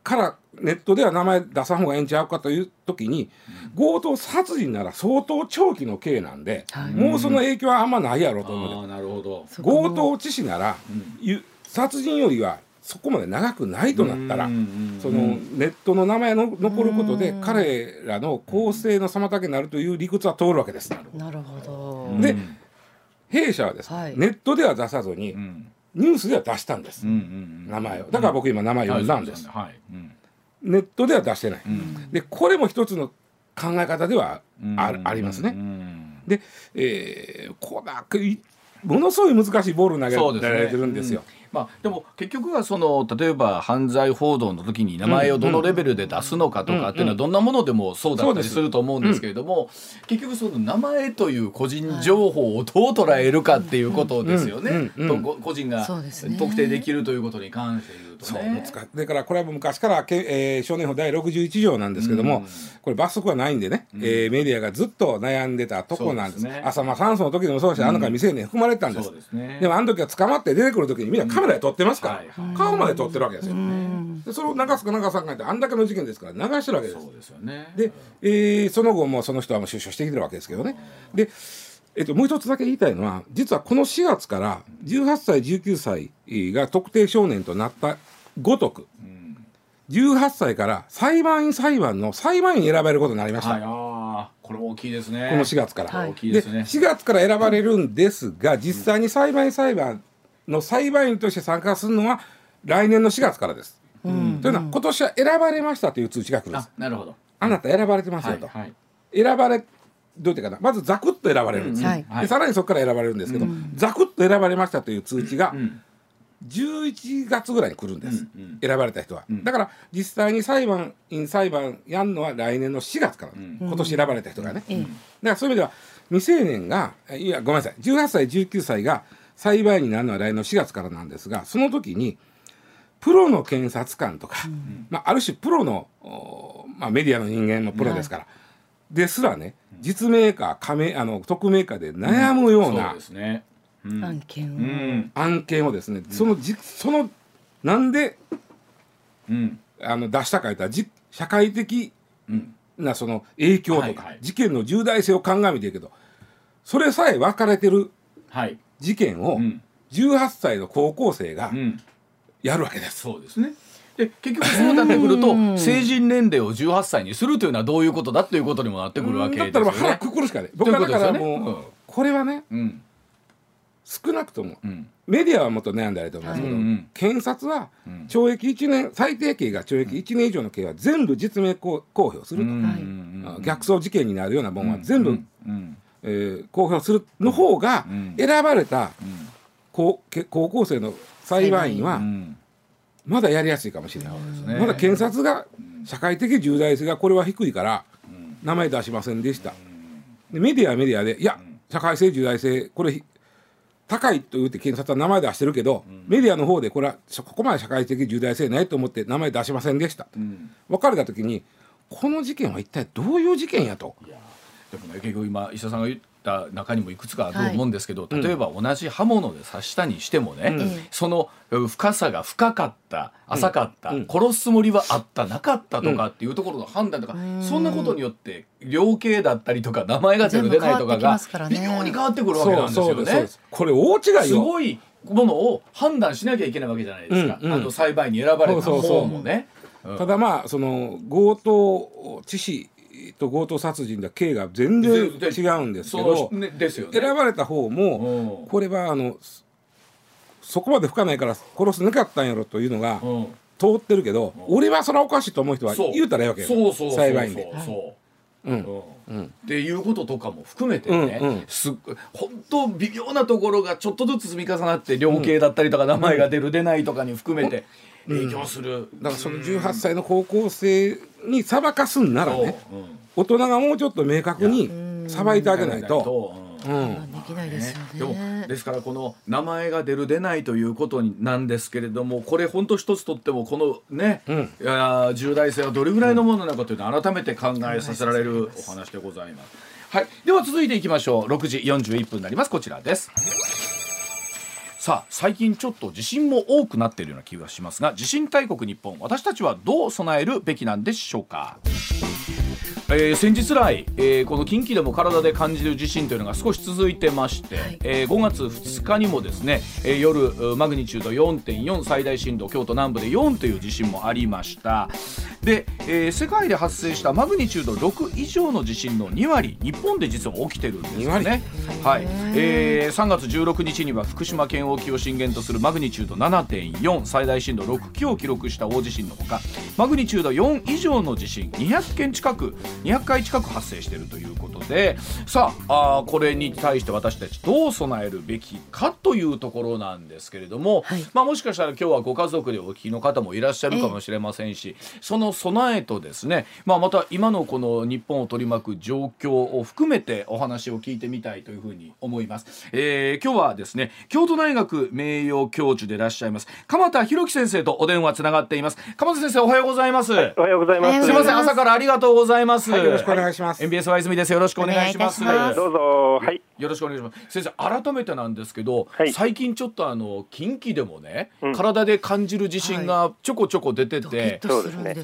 [0.08, 3.28] からネットでは名前出さん方がええんちゃうかという時に
[3.76, 6.92] 強盗殺人なら相当長期の刑なんで、はい。
[6.92, 8.86] もうその影響はあんまないやろうと思う。
[8.86, 9.46] なるほど。
[9.62, 10.76] 強盗致死なら、
[11.20, 20.90] ゆ殺人よりはそこまで長くないとなったら、うんうんそのネットの名前の残ることで彼らの公正の妨げになるという理屈は通るわけです。
[21.14, 22.04] なるほど。
[22.12, 22.20] うん。
[22.22, 22.34] で
[23.28, 24.14] 弊社はですね、はい。
[24.16, 28.04] ネットでは出さずにうんニュースでは出したんです、うんうん名前を。
[28.10, 30.12] だから僕今名前読んだんです、はいうん。
[30.62, 32.10] ネットでは出してない、うん。
[32.10, 33.08] でこれも一つの
[33.54, 34.40] 考え方では
[34.76, 35.08] あ,、うん。
[35.08, 36.22] ありますね、うん。
[36.26, 36.40] で、
[36.74, 41.22] えー、こうものすごい難しいボール投げられてるんですよ。
[41.52, 49.70] まあ、でも結局はその例えば犯罪報道の時に名前をどのレベルで出すのかとかっていうのはどんなものでもそうだったりすると思うんですけれども
[50.06, 54.90] 結局その名前という個人情報をどう捉えるかっていうことですよね。
[55.42, 55.86] 個人が
[56.38, 58.62] 特定できるということに関してとそうね。
[58.64, 62.46] 難だからこれはもう昔からけ、えー少年法第61条なんですけども、うん。
[62.82, 66.62] これ罰則はないんでね、えーメディアがずっと悩んでたとこなんですですね。
[66.64, 69.04] 浅間山荘の時でもそうだし、あの中未成年含まれてたんです。
[69.06, 69.58] そうですね。
[69.60, 72.56] でもあの時は捕まって出てくる時にみんなカメラで撮ってますから、はいはい。
[72.56, 74.22] 顔まで撮ってるわけですよ、うん。
[74.24, 77.00] でそれを流すか流さかってあんだけの事件ですから流してるわけです。
[77.02, 77.68] そうですよね。
[77.76, 80.76] で、えーその後もその人はもう出所してきてるわけですけどね。
[81.14, 81.28] で、
[81.98, 86.10] えっと、もう一つだけ言いたいのは実はこの4月から18歳19歳
[86.52, 87.96] が特定少年となった
[88.40, 89.44] ごとくうん
[89.90, 95.28] 18歳から裁判員裁判の裁判員に選ばれることになりました、はい、ああこれも大きいですね。
[95.30, 95.90] この4月から。
[95.90, 96.60] はい大きいですね。
[96.60, 100.02] 4月から選ばれるんですが実際に裁判員裁判
[100.46, 102.20] の裁判員として参加するのは
[102.64, 103.78] 来年の4月からです。
[104.04, 106.80] うんというのは今年は選ばれましたという通知が来るんですあ。
[106.80, 107.14] なるほど。
[107.40, 108.46] あなた選ばれてますよと。
[108.46, 108.72] はいはい。
[109.12, 109.64] 選ばれ
[110.18, 110.58] どういうかな。
[110.60, 111.88] まずザクッと選ばれるんです、うん。
[111.88, 112.06] はい。
[112.22, 115.80] でさらにそこから選ばれるんですけど、ザクッと選ばれましたという通知がうん。
[116.46, 118.42] 11月ぐらいに来るんです、うん。
[118.42, 118.58] うん。
[118.60, 119.42] 選ばれた人は、ん。
[119.42, 123.58] だから実際に裁判員裁判やるのは来年の4月から、ん。
[123.60, 124.90] 今年選ばれた人がね、ええだか
[125.22, 125.72] らそういう意味では
[126.10, 127.74] 未成年がいやごめんなさい。
[127.80, 129.02] 18歳19歳が
[129.36, 132.18] 裁判員になるのは来年の4月からなんですがその時に
[133.00, 134.36] プロの検察官とか、
[134.90, 138.26] まあ、ある種プロの、おまあ、メディアの人間もプロですから、
[138.90, 142.96] ですらね実名か加名あの匿名かで悩むような
[143.84, 145.12] 案件を、うん。
[145.14, 147.10] 案件をですね、そのじその
[147.62, 148.18] なんで
[149.28, 149.60] うん。
[149.80, 151.92] あの出したか言ったらじ社会的
[152.28, 152.54] うん。
[152.76, 154.18] なその影響とか、はいはい。
[154.20, 155.90] 事件の重大性を鑑みてるけど
[156.64, 157.90] それさえ分かれてる
[158.30, 158.58] はい。
[158.80, 159.62] 事件をうん。
[159.92, 161.80] 18歳の高校生がうん。
[162.42, 163.00] やるわけです。
[163.00, 163.52] そうですね。
[163.98, 165.58] で結局そうなってくるとうん。
[165.58, 169.98] 成人年齢を18歳にするというのはどういうことだということにもなってくるわけですよだったら腹ね。
[170.00, 170.50] くくるしかない。
[170.54, 171.56] 僕はだからもう、ねうん。
[171.86, 172.80] これはねうん。
[173.84, 174.86] 少なくともうん。
[175.06, 176.54] メディアはもっと悩んだりと思いますけど、
[176.94, 178.06] 検察はうん。
[178.08, 185.18] 懲役1年最低刑が懲役1年以上の刑は全部実名公公表すると、うんは逆走事件になるようなもんは全部、
[186.02, 188.14] えー公表するの方がうん。
[188.16, 189.28] 選ばれたうん。
[189.72, 190.92] 高け高校生の
[191.24, 192.36] 裁判員はうん
[193.08, 194.60] まだやりやすいかもしれない、ね。
[194.60, 195.46] まだ検察が
[195.84, 199.54] 社会的重大性がこれは低いからうん名前出しませんでした、
[200.30, 201.40] でメディアはメディアでいや
[201.70, 203.02] 社会性重大性これひ
[203.88, 210.50] 高いと言って検察は名前出してるけど、メディアの方でこれはそここまで社会的重大性ないと思って名前出しませんでした、うん。
[210.68, 211.42] 分かれた時に
[211.88, 213.96] この事件は一体どういう事件やと。
[214.06, 214.18] いや
[214.70, 220.82] でもね結局今石田さんが言った中にもいくつかあると思うんですけど、例えば同じ刃物で刺したにしてもね、うん。
[220.90, 224.06] そのうん深さが深かった浅かった、うん。
[224.08, 227.42] 殺すつもりはあったなかったとかっていうところの判断とか、うん。
[227.42, 233.28] そんなことによって量刑だったりとか名前が出る出ないとかが微妙に変わってくるわけなんですよね。
[233.50, 234.22] これ大違いよ。
[234.22, 237.60] すごいものを判断しなきゃいけないわけじゃないですか、うんうん。
[237.60, 239.00] あの裁判員に選ばれたそうそうそう。
[239.02, 239.48] 方もね。
[239.84, 239.98] うん。
[239.98, 242.70] ただまあその強盗致死
[243.18, 244.92] と強盗殺人では刑が全然
[245.36, 246.30] 違うんですけど。
[246.30, 248.48] 選ばれた方もうん。
[248.48, 249.42] これはあのそ
[250.40, 253.26] そこまで深ないから殺すなかったんやろというのがうん。
[253.58, 256.96] 通ってるけど俺はそれはおかしいと思う人は言うたらいいわけよそうそうそうそう。
[256.96, 257.52] 裁判員で。
[258.46, 261.44] っていうこととかも含めてね、うんうん。
[261.48, 267.64] すっごい本当微妙なところがちょっとずつ積み重なって量刑だったりとか名前が出る出ないとかに含めて
[268.08, 268.88] 影響する。
[268.94, 272.80] だからその18歳の高校生に裁かすんならねそう。
[272.80, 272.86] うん。
[273.16, 274.70] 大人がもうちょっと明確に
[275.08, 276.34] 裁いてあげないと。
[276.42, 276.48] うん。
[276.66, 277.12] うん。
[277.12, 278.46] できないですよでもね。
[278.48, 284.38] ですからこの名前が出る出ないということになんですけれどもこれ本当一つとってもこのね、うん。
[284.60, 289.68] いやー重大性はどれぐらいのものなのかというのを改めて考えさせられるお話でございます。
[289.90, 291.24] はい、では続いていきましょう。
[291.32, 292.50] 6時41分になります。
[292.50, 293.10] こちらです。
[294.88, 301.58] さあ最近ちょっと地震も多くなっているような気がしますが地震大国日本私たちはどう備えるべきなんでしょうか？
[302.90, 307.78] えー先日来、えーこの近畿でも体で感じる地震というのが少し続いてまして、はい。
[307.84, 314.88] えー5月2日にもですね、えー夜うマグニチュード4.4最大震度京都南部で4という地震もありました。
[315.42, 321.42] で、えー世界で発生したマグニチュード6以上の地震の2割日本で実は起きてるんですよね。
[321.84, 329.40] はい、えー3月16日には福島県沖を震源とするマグニチュード7.4最大震度6強を記録した大地震のほか
[329.76, 352.68] マグニチュード4以上の地震200件近く200回近く発生しているということでさああーこれに対して私たちどう備えるべきかというところなんですけれども、はいまあ、もしかしたら今日はご家族でお聞きの方もいらっしゃるかもしれませんし、その備えとですね、まあ、また今のこの日本を取り巻く状況を含めてお話を聞いてみたいというふうに思います。
[352.72, 354.57] えー今日はですね京都大学
[354.90, 356.48] 名誉教授でいらっしゃいます。
[356.66, 358.78] 鎌田博樹先生とお電話つながっています。
[358.96, 361.04] 鎌田先生おはようございます、おはようございます。
[361.04, 363.62] すいません朝からありがとうございます、はいよろしくお願いします。
[363.62, 364.32] MBS は泉です。
[364.32, 365.22] よろしくお願いします。
[365.22, 365.78] お願いいたしますどうぞ。
[366.22, 366.42] はい。
[366.58, 367.40] よろしくお願いします。
[367.40, 369.12] 先生改めてなんですけど、はい。
[369.12, 371.54] 最近ちょっとあの近畿でもね、うん。
[371.54, 374.40] 体で感じる地震がちょこちょこ出てて。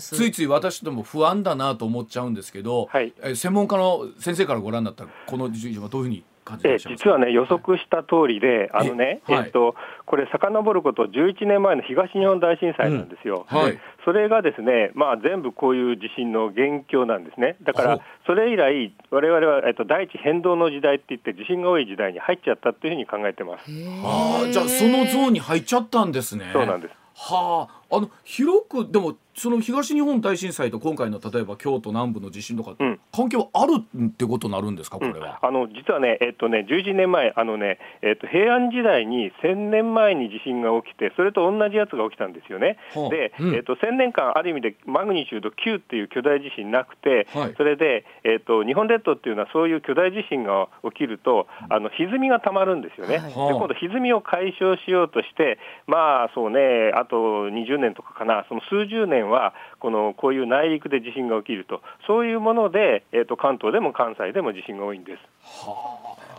[0.01, 3.13] ついつい私ども不安だなと思っちゃうんですけど、はい。
[3.23, 6.25] えー専門家の先生からご覧になったらこの地震はどういうふうに
[6.65, 9.45] え実はね予測した通りで、あのね、えはい。
[9.47, 9.75] えっと
[10.07, 13.47] これ遡ること11年前の東日本大震災なんですよ。
[13.51, 13.73] うんはい。
[13.73, 17.57] でそれがですね、まあ全部こういう地震の元凶なんですね。
[17.63, 23.65] だからそれ以来我々はえっと大地変動の時代って言って地震が多い時代に入っちゃったというふうに考えてます。
[24.05, 26.51] ああじゃあそのゾーンに入っちゃったんですね。
[26.53, 26.95] そうなんです。
[27.17, 27.97] はあ。
[27.97, 33.01] あの広くでもその東日本大震災と今回の例えば京都南部の地震とかうん。
[33.13, 34.99] 関係はあるってことになるんですか？
[34.99, 42.77] これは、あの実はね、えっとね、11年前、あのね、えっと、平安時代に1000年前に地震が起きて、それと同じやつが起きたんですよね。
[42.95, 43.09] はあ。
[43.11, 43.55] で、うん。
[43.55, 47.55] えっと、1000年間、ある意味でマグニチュード9っていう巨大地震なくて、はい。
[47.57, 53.19] それで、えっと、日本列島っていうのは、そういう巨大地震が起きると、あの歪みがたまるんですよね。
[53.19, 53.29] はい。
[53.29, 65.21] で今度、歪みを解消しようとして、まあそうね、あと20年とかかな、その数十年は、このこういう内陸で地震が起きると、そういうもので、えっと、関東でも関西でも地震が多いんです。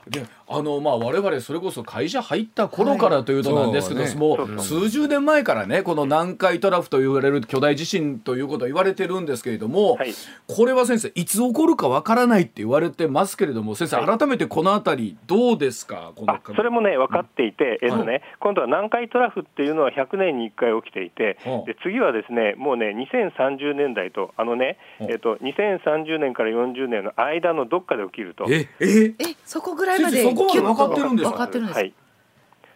[0.10, 10.14] であのまあ我々それこそ会社入った頃からというとなんですけど、はいもそうう数十年前からねこの南海トラフと言われる巨大地震ということは言われてるんですけれども、はい。
[10.48, 16.14] これは先生いつ起こるかわからないって言われてますけれども先生、はい改めてこの辺りどうですか？
[16.16, 28.46] このあそれもね、分かっていて、えっとね、今度は南海トラフっていうのは100年に1回起きていてはあ、で次はですね、もうね、2030年代と、あのね、はあえっと、2030年から40年の間のどっかで起きると。
[28.50, 29.16] ええ？
[29.18, 31.32] え、そこぐらいまでこまで分かってるんですか？
[31.32, 31.78] 分かってるんです。
[31.78, 31.94] はい、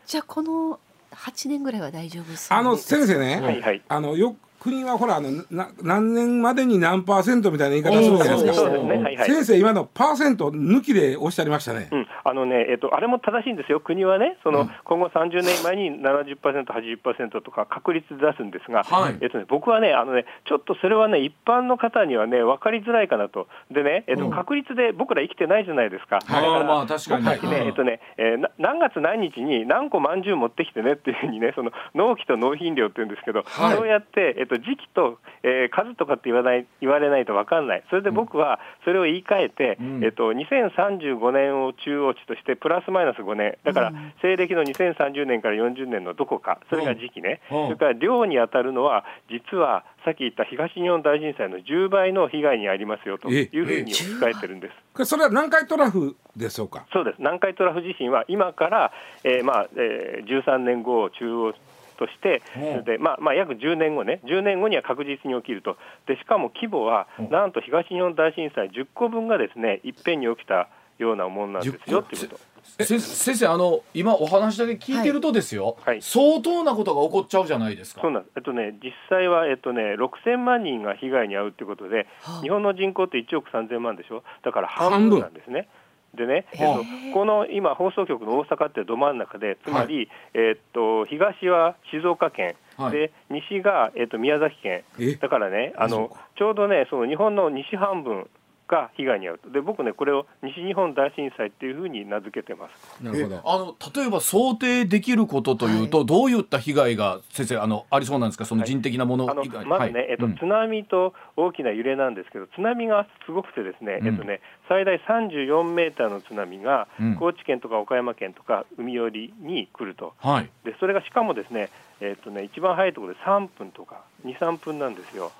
[0.07, 0.79] じゃあこの
[1.11, 2.53] 8年ぐらいは大丈夫です。
[2.53, 3.81] あの先生ね、はい、はい。
[3.87, 8.65] あのよ国はほらあのな何年までに何パーセントみたいな言い方するじゃないですか。
[8.65, 9.29] そうですね、はい、はい。
[9.29, 19.17] 先生今のパーセント抜きでおっしゃりましたね、うん、あのね、えっと、あれも正しいんですよ、国はね、その、今後30年前に70%、80%とか確率で出すんですが、はい。
[19.21, 24.31] えっとね、僕はねあのね、ちょっとそれはね、一般の方にはね、分かりづらいかなと、でね、えっとうん。
[24.31, 26.19] 確率で僕ら生きてないじゃないですか。
[26.25, 26.43] はい。
[26.43, 33.77] だからまあ確かにね、はいえっとね、えーな何月何日に何個まんじゅう持ってきてねっていうふうにね、その納期と納品量っていうんですけど、はい。
[33.77, 40.03] そうやって、えっと、時期と、えー数とかって言わない言われないと分かんない、それで僕はそれを言い換えて、うん。
[40.03, 44.13] えっと、2035年を中央値として、プラスマイナス5年、だからうん。
[44.21, 47.65] 西暦の2030年から40年のどこか、それが時期ね、うん。
[47.67, 53.49] それから量に当たるのは、実はさっき言った東日本大震災の10倍の被害にありますよとえ。
[53.51, 55.05] いうふうに置き換えてるんです。
[55.05, 56.85] それは南海トラフでしょうか？
[56.91, 57.15] そうです。
[57.19, 58.91] 南海トラフ地震は今から、
[59.23, 61.53] えーまあえー13年後を中央
[61.99, 62.41] として、
[62.85, 65.75] でまあまあ、約10年後ね、10年後には確実に起きると、
[66.07, 67.23] でしかも規模は、う。
[67.23, 72.41] んなんと東日本大震災10個分がですねいっぺんに起きたようなもんなんですよっていうこと。
[72.83, 76.01] 先生あの今お話だけ聞いてるとですよ、はい。
[76.01, 78.01] 相当なことが起こっちゃうじゃないですか。
[78.01, 82.41] そうなんです、えっとね、実際は、えっとね、6000万人が被害に遭うということで、はあ。
[82.41, 85.19] 日本の人口って1億3000万でしょ、だから半分。
[85.19, 85.67] なんですね。
[86.15, 92.91] でね、えっはと、この今、放送局の大阪ってど真ん中で、つまり、えっと、東は静岡県、はい。
[92.91, 94.83] で西が、えっと、宮崎県。
[94.99, 98.29] え、だからね、あのちょうどね、その日本の西半分
[98.69, 103.03] が被害に遭うと、で僕ね、これを西日本大震災っていうふうに名付けてます。
[103.03, 103.35] なるほど。
[103.35, 108.45] えあの例えば想定できることというと、どういった被害が先生あのありそうなんですか？
[108.45, 110.35] その人的なものあの以外まずね、えっとうん。
[110.37, 114.07] 津波と大きな揺れなんですけど、津波がすごくてですね、うん。
[114.07, 117.15] えっとね、最大34メーターの津波がうん。
[117.15, 120.49] 高知県とか岡山県とか海寄りに来ると、はい。
[120.63, 121.69] でそれがしかもですね、
[122.01, 125.31] えっとね、一番早いところで3分とか2、3分なんですよ。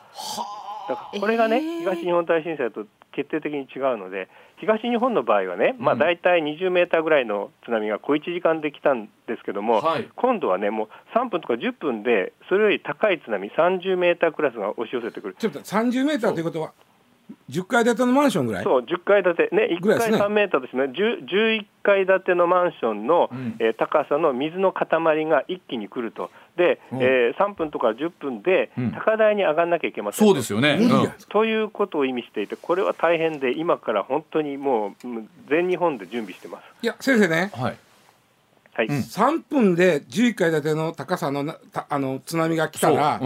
[0.90, 1.80] だからこれがね、えー。
[1.82, 2.86] 東日本大震災と
[3.20, 10.10] 決定的に違うので、東日本の場合はね、まあ、大体20メーターぐらいの津波が小1時間できたんですけども、はい。
[10.16, 15.36] 今度はね、もう3分とか10分で、それより高い津波、30メータークラスが押し寄せてくる。
[15.38, 16.74] ちょっと30メーターということは
[17.50, 18.64] 10階建てのマンションぐらい？
[18.64, 20.18] そう、10階建て、ね、1階ぐらいですね。
[20.18, 23.56] 3メーターですね、10 11階建てのマンションの、うん。
[23.60, 27.02] えー高さの水の塊が一気に来ると、で、うん。
[27.02, 28.92] えー3分とか10分でうん。
[28.92, 30.28] 高台に上がんなきゃいけません。
[30.28, 30.78] そうですよね。
[30.82, 31.14] うん。
[31.30, 36.64] ということを意味していて、これは大変で、今から本当にもう、うん全日本で準備してます。
[36.84, 37.50] いや先生ね。
[37.56, 37.78] はい。
[38.74, 38.98] はい、うん。
[38.98, 43.22] 3分で11階建ての高さのなたあの津波が来たら、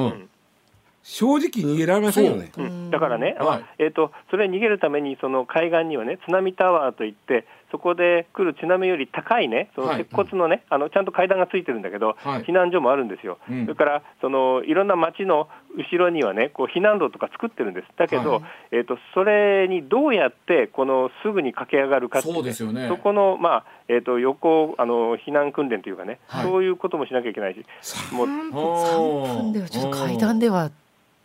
[1.02, 2.52] 正直逃げられませんよね。
[2.56, 2.62] う。
[2.62, 2.92] ん。
[2.92, 3.46] だからね、はい。
[3.46, 10.06] まあえー、とそれに逃げるためにその海岸にはね津波タワーといってそこで来る津波より高いねそのはい。
[10.06, 12.44] 鉄骨のね、あのちゃんと階段がついてるんだけど、はい。
[12.44, 13.64] 避難所もあるんですよ、うん。
[13.66, 17.88] それからそのいろんな町の後ろにはねこう避難路とか作ってるんです。
[17.98, 18.44] だけど、はい。
[18.74, 22.88] えー、とそれにどうやってこのすぐに駆け上がるかっていそうですよね。
[22.88, 26.44] そこの、まあえー、と横あの避難訓練というかね、はい。
[26.44, 27.66] そういうこともしなきゃいけないし。
[28.14, 30.70] もう3分ではちょっと階段では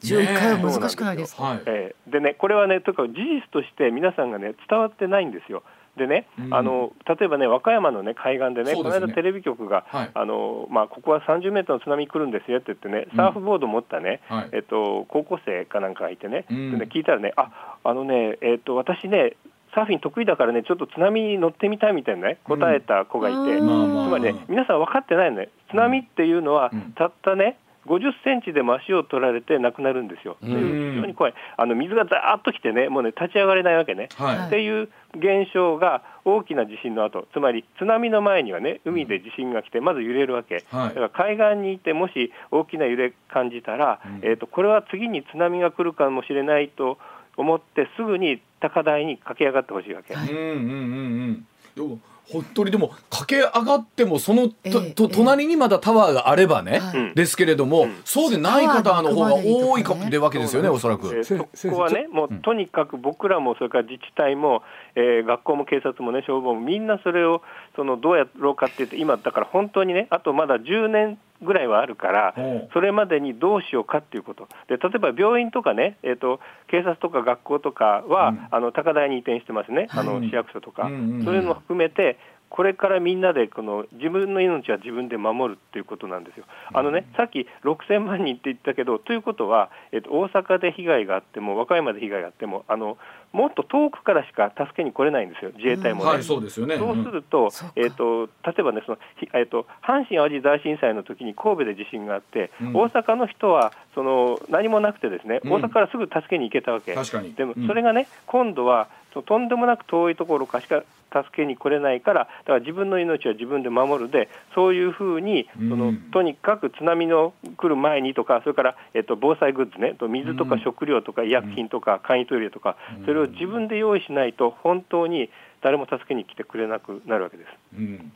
[0.02, 1.62] 11回は難しくないですか、はい。
[1.66, 2.12] えー。
[2.12, 5.62] でね、これはね、とにかく事実として皆さんがね、伝わってないんですよ。
[5.98, 6.54] でね、うん。
[6.54, 8.82] あの例えばね、和歌山の、ね、海岸でね、ですね。
[8.82, 10.10] この間テレビ局が、はい。
[10.14, 14.50] あのまあ、ここは30メートルの津波来るんですよって言ってね、サーフボード持ったね、はい。
[14.52, 16.70] えっと、高校生かなんかがいてね、うん。
[16.72, 19.36] でね聞いたらね、ああのね、えっと、私ね、
[19.74, 26.92] サーフィン得意だからね、ちょっと津波に乗ってみたいみたいなね、答えた子がいて、うんつまりね、皆さん分かってないのね、津波っていうのは、うん。
[26.92, 27.58] たったね、
[27.88, 30.56] 50センチでも足を取られて亡くなるんですよ、非常
[31.06, 34.08] に怖い、あの水がざーっと来てね、もうね、立ち上がれないわけね。
[34.16, 34.46] はい。
[34.46, 46.98] っていう現象が大きな地震の後つまり津波の前にはね海で地震が来てまず揺れるわけ、はいだから海岸にいてもし大きな揺れ感じたら、うんえー、とこれは次に津波が来るかもしれないと
[47.36, 50.14] 思ってすぐに高台に駆け上がってほしいわけ。
[50.14, 51.46] はいうんうんうん
[51.78, 52.02] うん。
[52.28, 55.14] でも本当にでも駆け上がってもそのと、ええとええ。
[55.14, 56.98] 隣にまだタワーがあればね、はい。
[56.98, 57.14] うん。
[57.14, 58.00] ですけれども、うん。
[58.04, 61.24] そうでない方の方が多いかタワーに行くまでわけですよね、おそらく。
[61.24, 61.36] そ
[61.70, 64.62] こはね、もうとにかく僕らも、それから自治体も、
[64.94, 67.42] えー学校も警察もね、消防も、みんなそれを
[67.76, 72.34] そのどうやろうかって言って、今、だから本当にね、あとまだ10年ぐらいはあるから
[72.72, 78.48] それまでにどうしようかっていうこと、で例えば病院とかね、えーと、警察とか学校とかは、うん。
[78.50, 81.24] あの高台に移転してますね、あのはい市役所とか、うんうんうん。
[81.24, 82.18] そういうのも含めて、
[82.50, 86.44] これからみんなでこの自分の命は自分で守るっていうことなんですよ。
[86.72, 92.96] あのね、さっき6000万人って言ったけど、ということは、えっと、大阪で被害があっても、和歌山で被害があっても、あの
[93.32, 96.10] もっと遠くからしか助けに来れないんですよ、自衛隊もね。
[96.10, 96.76] はい、そうですよね。
[96.78, 102.76] そうするとそうか、えー、と例えばねその、ひえー、と阪神・淡路大震災の時に神戸で地震があって、うん。
[102.76, 105.52] 大阪の人はその何もなくて、ですね、うん。
[105.52, 107.34] 大阪からすぐ助けに行けたわけ、確かに。
[107.34, 107.66] でもうん。
[107.66, 115.96] それがね、今度はとんでもなく遠いところからしか助けに来れないから、だから自分の命は自分で守るで、そういうふうにその、うん。
[116.12, 120.50] とにかく津波の来る前にとか、それから、えっと、防災グッズね、と水とうん。
[120.50, 123.04] か食料とか医薬品とか簡易トイレとか、うん。
[123.06, 125.30] それを自分で用意しないと、本当に
[125.62, 127.48] 誰も助けに来てくれなくなるわけです。
[127.78, 128.12] うん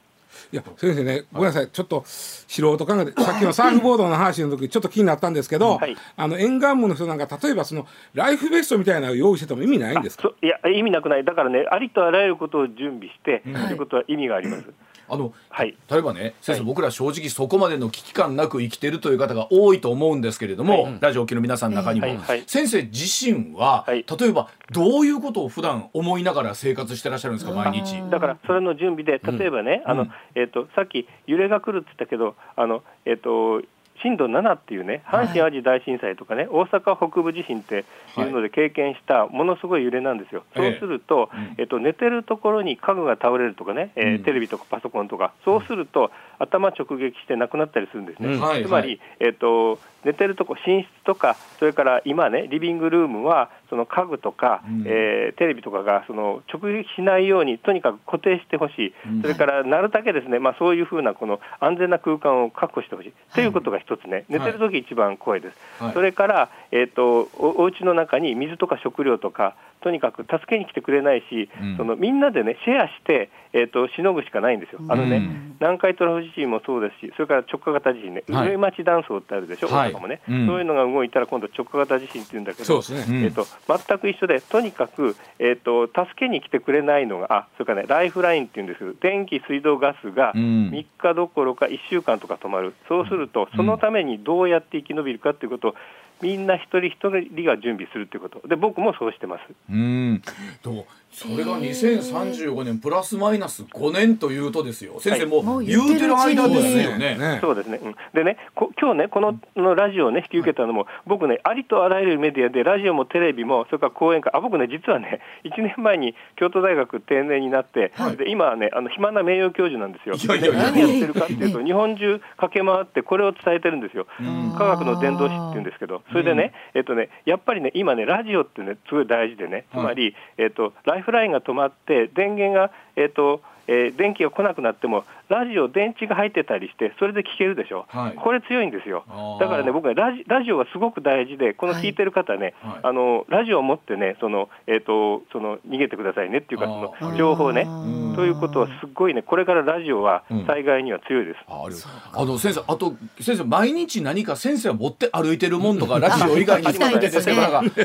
[0.52, 14.64] いや先生ねごめんなさいちょっと素人考えてさっきのサーフボードの話の時ちょっと気になったんですけど、はいあの沿岸部の人なんか例えばそのライフベストみたいなのを用意してても意味ないんですかそいや、意味なくない、だからね、ありとあらゆることを準備して、うんということは意味があります。
[15.08, 15.76] あのはい。
[15.90, 20.98] 例えばね先生、はい僕ら正直そこまでの危機感なく生きてるという方が多いと思うんですけれども、はい。
[21.00, 22.06] ラジオを聴きの皆さんの中にも、
[22.46, 24.06] 先生自身は、はい。
[24.18, 27.98] 例えばどういうことを普段思いながら生活してらっしゃるんですか毎日？
[27.98, 30.12] うんだからそれの準備で、例えばね、あのうん。
[30.34, 33.66] えー、とさっき揺れが来るって言ったけど、あのえー、と
[34.02, 37.84] 震度7っていうね、阪神・淡路大震災とかね、大阪北部地震って
[38.18, 40.44] いうので経験したものすごい揺れなんですよ。
[40.54, 40.70] ええ。
[40.72, 41.54] そうすると、うん。
[41.58, 48.36] えっと寝てるところに家具が倒れるとかね、えテレビとかパソコンとか、そうすると頭直撃して亡くなったりするんですね。
[48.62, 54.84] つまり、えっと寝てるとこ寝室とかそれから今ねリビングルームはその家具とか、うん。
[54.86, 59.22] えーテレビとかがその直撃しないようにとにかく固定してほしい、うん。
[59.22, 64.24] それからなるだけですね、まあ、そういうふうなこの安全な空間を確保してほしい、ということが一つね。
[64.28, 65.92] 寝てる時一番怖いです、はい。
[65.94, 71.76] それから、えっとおお家の中に水とか食料とかとにかく助けに来てくれないし、うん。
[71.76, 74.80] そのみんなでねシェアして、えっとしのぐしかないんですよ。
[74.88, 78.50] あのね、うん南海トラフ地震もそうですし、それから直下型地震ね、はい。
[78.50, 80.46] 上町断層ってあるでしょ、はい大阪もね、うん。
[80.46, 83.24] そういうのが動いたら、今度、直下型地震っていうんだけど、ね、うん。
[83.24, 88.78] えっと全く一緒で、とにかく、えっと助けに来てくれないのが、あそれからね、ライフラインっていうんです。
[88.78, 90.70] けど、電気、水道、ガスがうん。
[90.70, 95.74] 3日どころか1週間とか止まる、そうすると、そのためにどうやって生き延びるかということを、
[96.20, 98.46] みんな一人一人が準備するということ。
[98.46, 99.42] で僕もそうしてます。
[99.70, 100.22] うん。
[100.62, 104.98] とそれが2035年プラスマイナス5年というとですよ。
[104.98, 107.16] 先生もう言うてる間ですよね。
[107.16, 107.38] ね。
[107.42, 120.14] そうですね、うん、でね、こ今日ね、こののラジオを、ね、引き受けたのも、僕ね、ありとあらゆるメディアで、ラジオもテレビも、それから講演会、あ僕ね、実はね、1年前に京都大学定年になって、で今はね、あの暇な名誉教授なんですよ。
[120.14, 120.72] いやいやいや。
[120.72, 124.06] で何やってるかっていうと、日本中駆け回って、これを伝えてるんですよ、
[124.56, 138.16] 科学の伝道師っていうんですけど、それでね、えっとね、やっぱりね、今ね、ラジオってね、すごい大事でね、つまり、えっと、ライフラインが止まって、電源が、えっと、えー電気が来なくなっても、ラジオ、電池が入ってたりして、それで聞けるでしょ、はい。
[138.16, 139.04] これ強いんですよ。
[139.40, 142.80] だからね、僕はラジラジオがすごく大事で、この聞いてる方ね、はい。
[142.82, 146.66] あのラジオを持ってね、そのえー、とその逃げてくださいねっていうか、
[147.00, 147.62] その情報ね。
[147.64, 148.14] ん。
[148.16, 150.46] ということは、すっごいね、これからラジオはうん。
[150.46, 151.38] 災害には強いです。
[152.14, 157.36] あの先生あと先生毎日何か先生は持って歩いてるもんとか ラジオ以外に使ってですね。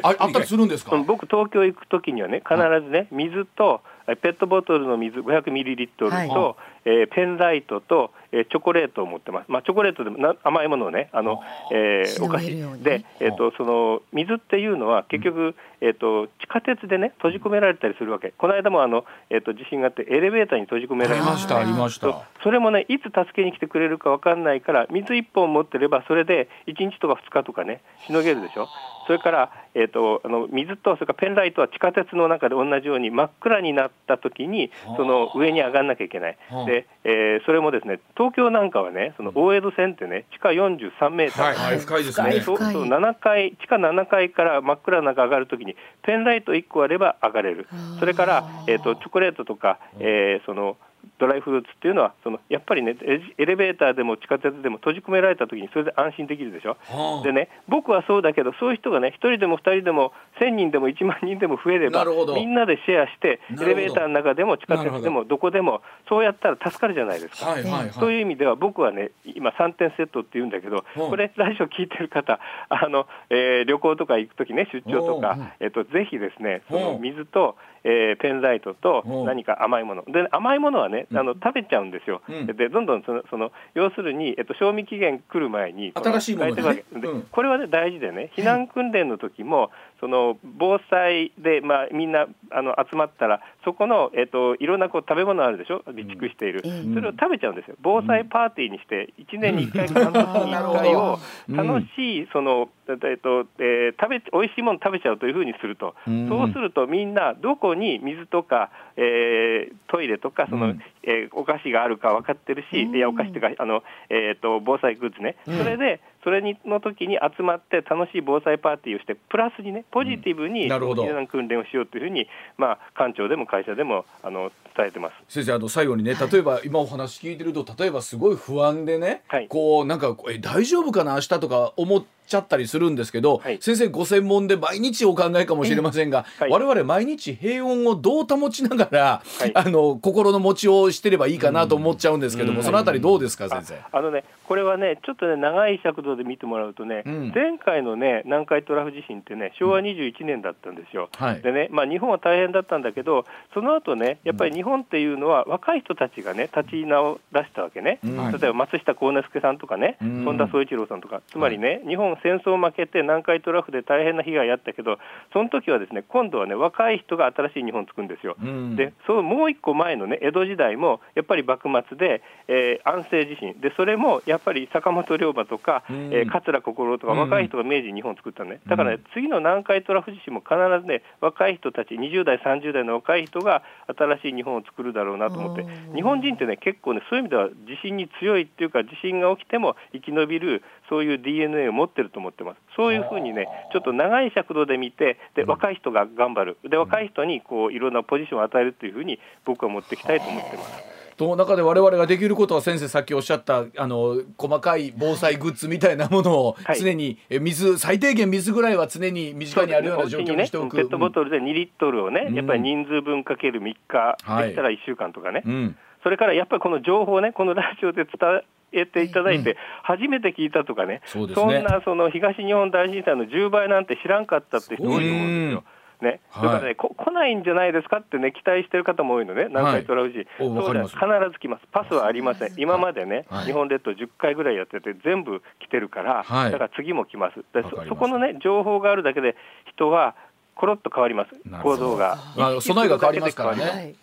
[0.04, 0.96] あったりするんですか？
[0.96, 6.56] うん僕、東京行くときにはね、必ずね、水と、えペットボトルの水500ミリリットルと、はい。
[6.86, 11.42] えーペンライトと、えーチョコレートを持ってます、まあ、チョコレートでもな甘いものをね、あの
[11.74, 12.84] えーお菓子。
[12.84, 21.44] で、えー、とその水っていうのは、結局、えー、と地下鉄でね、閉じ込められたりするわけ、この間もあの、えー、と地震があって、エレベーターに閉じ込められまし。
[21.44, 21.56] た。
[21.56, 22.24] たありました。
[22.44, 28.68] それもね、いつ助けに来てくれるか分かんないから、水1本持ってれば、それで1日とか2日とかね、しのげるでしょ。
[29.08, 36.66] それから、えー、とあの水とそれからペンライトは地下鉄の中で同じように真っ暗になった時にその上に上がんなきゃいけない、はあ。
[36.66, 42.42] でえーそれもですね東京なんかはねその大江戸線ってね地下43メーター、はいはい深いですね。
[42.42, 47.68] そうそう7階地下7階から真っ暗な中上がるときにペンライト1個あれば上がれる。
[48.00, 50.78] それから、えー、とチョコレートとか、えーその
[51.20, 56.78] ドライフルーツっていうのはそのやっぱりねエエレベーターでも地下鉄でも閉じ込められたときにそれで安心できるでしょ？
[56.86, 57.24] はあ。
[57.24, 62.06] でね、僕はそうだけど、そういう人がね、1人でも2人でも、1000人でも1万人でも増えれば
[62.36, 65.38] みんなでシェアして、エレベーターの中でも地下鉄でもど。
[65.38, 67.52] こでも、そうやったら助かるじゃないですか。
[67.52, 67.90] はいはいはい。
[67.92, 71.08] そういう意味では、僕はね、今、3点セットって言うんだけど、う。
[71.08, 72.40] んこれ、ラジオ聞いてる方、
[72.70, 77.56] あのえー旅行とか行くときね、出張とうんか、えっとぜひですね、そのうん水と、
[77.88, 79.24] えーペンライトとう。
[79.24, 82.46] ん何か甘いもの、で甘いものはね、あの食べちゃうんですよ、うん。
[82.46, 86.84] でどんどんそのその要するに、えっと、賞味期限来る前に、新しいものね。
[87.32, 96.94] これはね、大事でね、避難訓練の時も、その防災で、まあ、みんなあの集まったら、そこの、えっと、いろんなこう食べ物あるでしょ、備蓄している、うん。
[96.94, 101.20] それを食べちゃうんですよ、防災パーティーにして、1年に1回か半年に1回を、
[101.50, 106.28] うん楽しい、その、えっとえー食べ美味しいもの食べちゃうというふうにすると、うん。
[106.30, 110.82] そうするとみんな、どこに水とか、えートイレとか、そのうん。
[111.04, 125.14] えーお菓子があるか分かってるし、いやお菓子というかあの、えー、と防災グッズね、それで、それにの時に集まって楽しい防災パーティーをして、プラスにね、ポジティブに避難訓練をしようというふうに、まあ、官庁でも会社でもあの伝えてます。
[125.30, 129.48] 先生あの最後にね例えば今お話聞いてると例えばすごい不安でね、はい。
[129.48, 133.58] こうなんかえ大丈夫かな明日とか思っちゃったりするんですけど、はい。
[133.62, 136.52] 先生ご専門で毎日お考えかもしれませんが、はい。
[136.52, 139.52] 我々毎日平穏をどう保ちながら、はい。
[139.56, 143.76] あの心の持ちをしてればいいかなと思っちゃうんですけども、そのあたりどうですか先生？
[143.92, 147.32] あのね、これはね、ちょっとね、長い尺度で見てもらうとね、うん。
[147.34, 151.10] 前回のね、南海トラフ地震ってね、昭和21年だったんですよ。
[151.18, 151.42] はい。
[151.42, 158.32] でね、まあ、日本は大変だったんだけど、その後ね、やっぱり日本っていうのは、若い人たちがね、立ち直らしたわけね、うん。
[158.32, 160.24] 例えば松下幸之助さんとかね、うん。
[160.26, 164.98] 本田宗一郎さんとか、つまりね、日本、戦争負けて、南海トラフで大変な被害あったけど、
[165.34, 168.36] その時はですね、今度はね、若い人が新しい日本を作るんですよ。
[168.42, 168.76] うん。
[168.76, 176.14] でそのもう一個前のね江戸時代もやっぱり幕末で、えー安政地震でそれもやっぱり坂本龍馬とか、うん。
[176.14, 177.20] えー桂小五郎とかうん。
[177.20, 185.96] 若い人が明治に日本を作ったのね、だから、ね、次の南海トラフ地震も必ずね若い人たち20代30代の若い人が新しい日本を作るだろうなと思ってうん。
[185.96, 192.58] 日本人ってね結構ねそういう意味では地震に強いっていうか地震が起きても生き延びるそういう DNA を持ってると思ってます。
[192.76, 196.58] そういうふうにねちょっと長い尺度で見てで若い人が頑張る。
[196.70, 200.98] で若い人にこういろんなポジションを与えるというふうに僕は持っていきたいと思ってます。
[201.18, 206.80] と中で我々ができることは先生さっきおっしゃったあの細かい防災グッズみたいなものをはい。
[206.80, 210.78] 常に、え水最低限水ぐらいは常に身近にあるような状況にしておく。
[210.78, 212.36] ペットボトルで2リットルをね、うん。
[212.36, 215.76] やっぱり人数分かける3日、はいできたら1週間とかね、うん。
[216.04, 218.44] それからやっぱりこの情報をね、このラジオで伝
[218.82, 225.64] えていただいて、初めて聞いたとかね、そんなその東日本大震災の10倍なんて知らんかったって人多いと思うんですよ。
[226.02, 226.44] ね、はい。
[226.44, 230.28] だからねこ、来ないんじゃないですかってね、期待してる方も多いのね、南海トラフ地。
[230.38, 230.90] 震、そう必
[231.32, 233.46] ず来ます、パスはありません、今までね、はい。
[233.46, 236.52] 日本列島10回ぐらいやってて、全部来てるから、はい。
[236.52, 240.16] だから次も来ます、でそそこのね、情報があるだけで、人は
[240.56, 241.32] コロッと変わります。
[241.64, 242.18] 構造が。
[242.36, 243.96] まあ備えが変わりますからね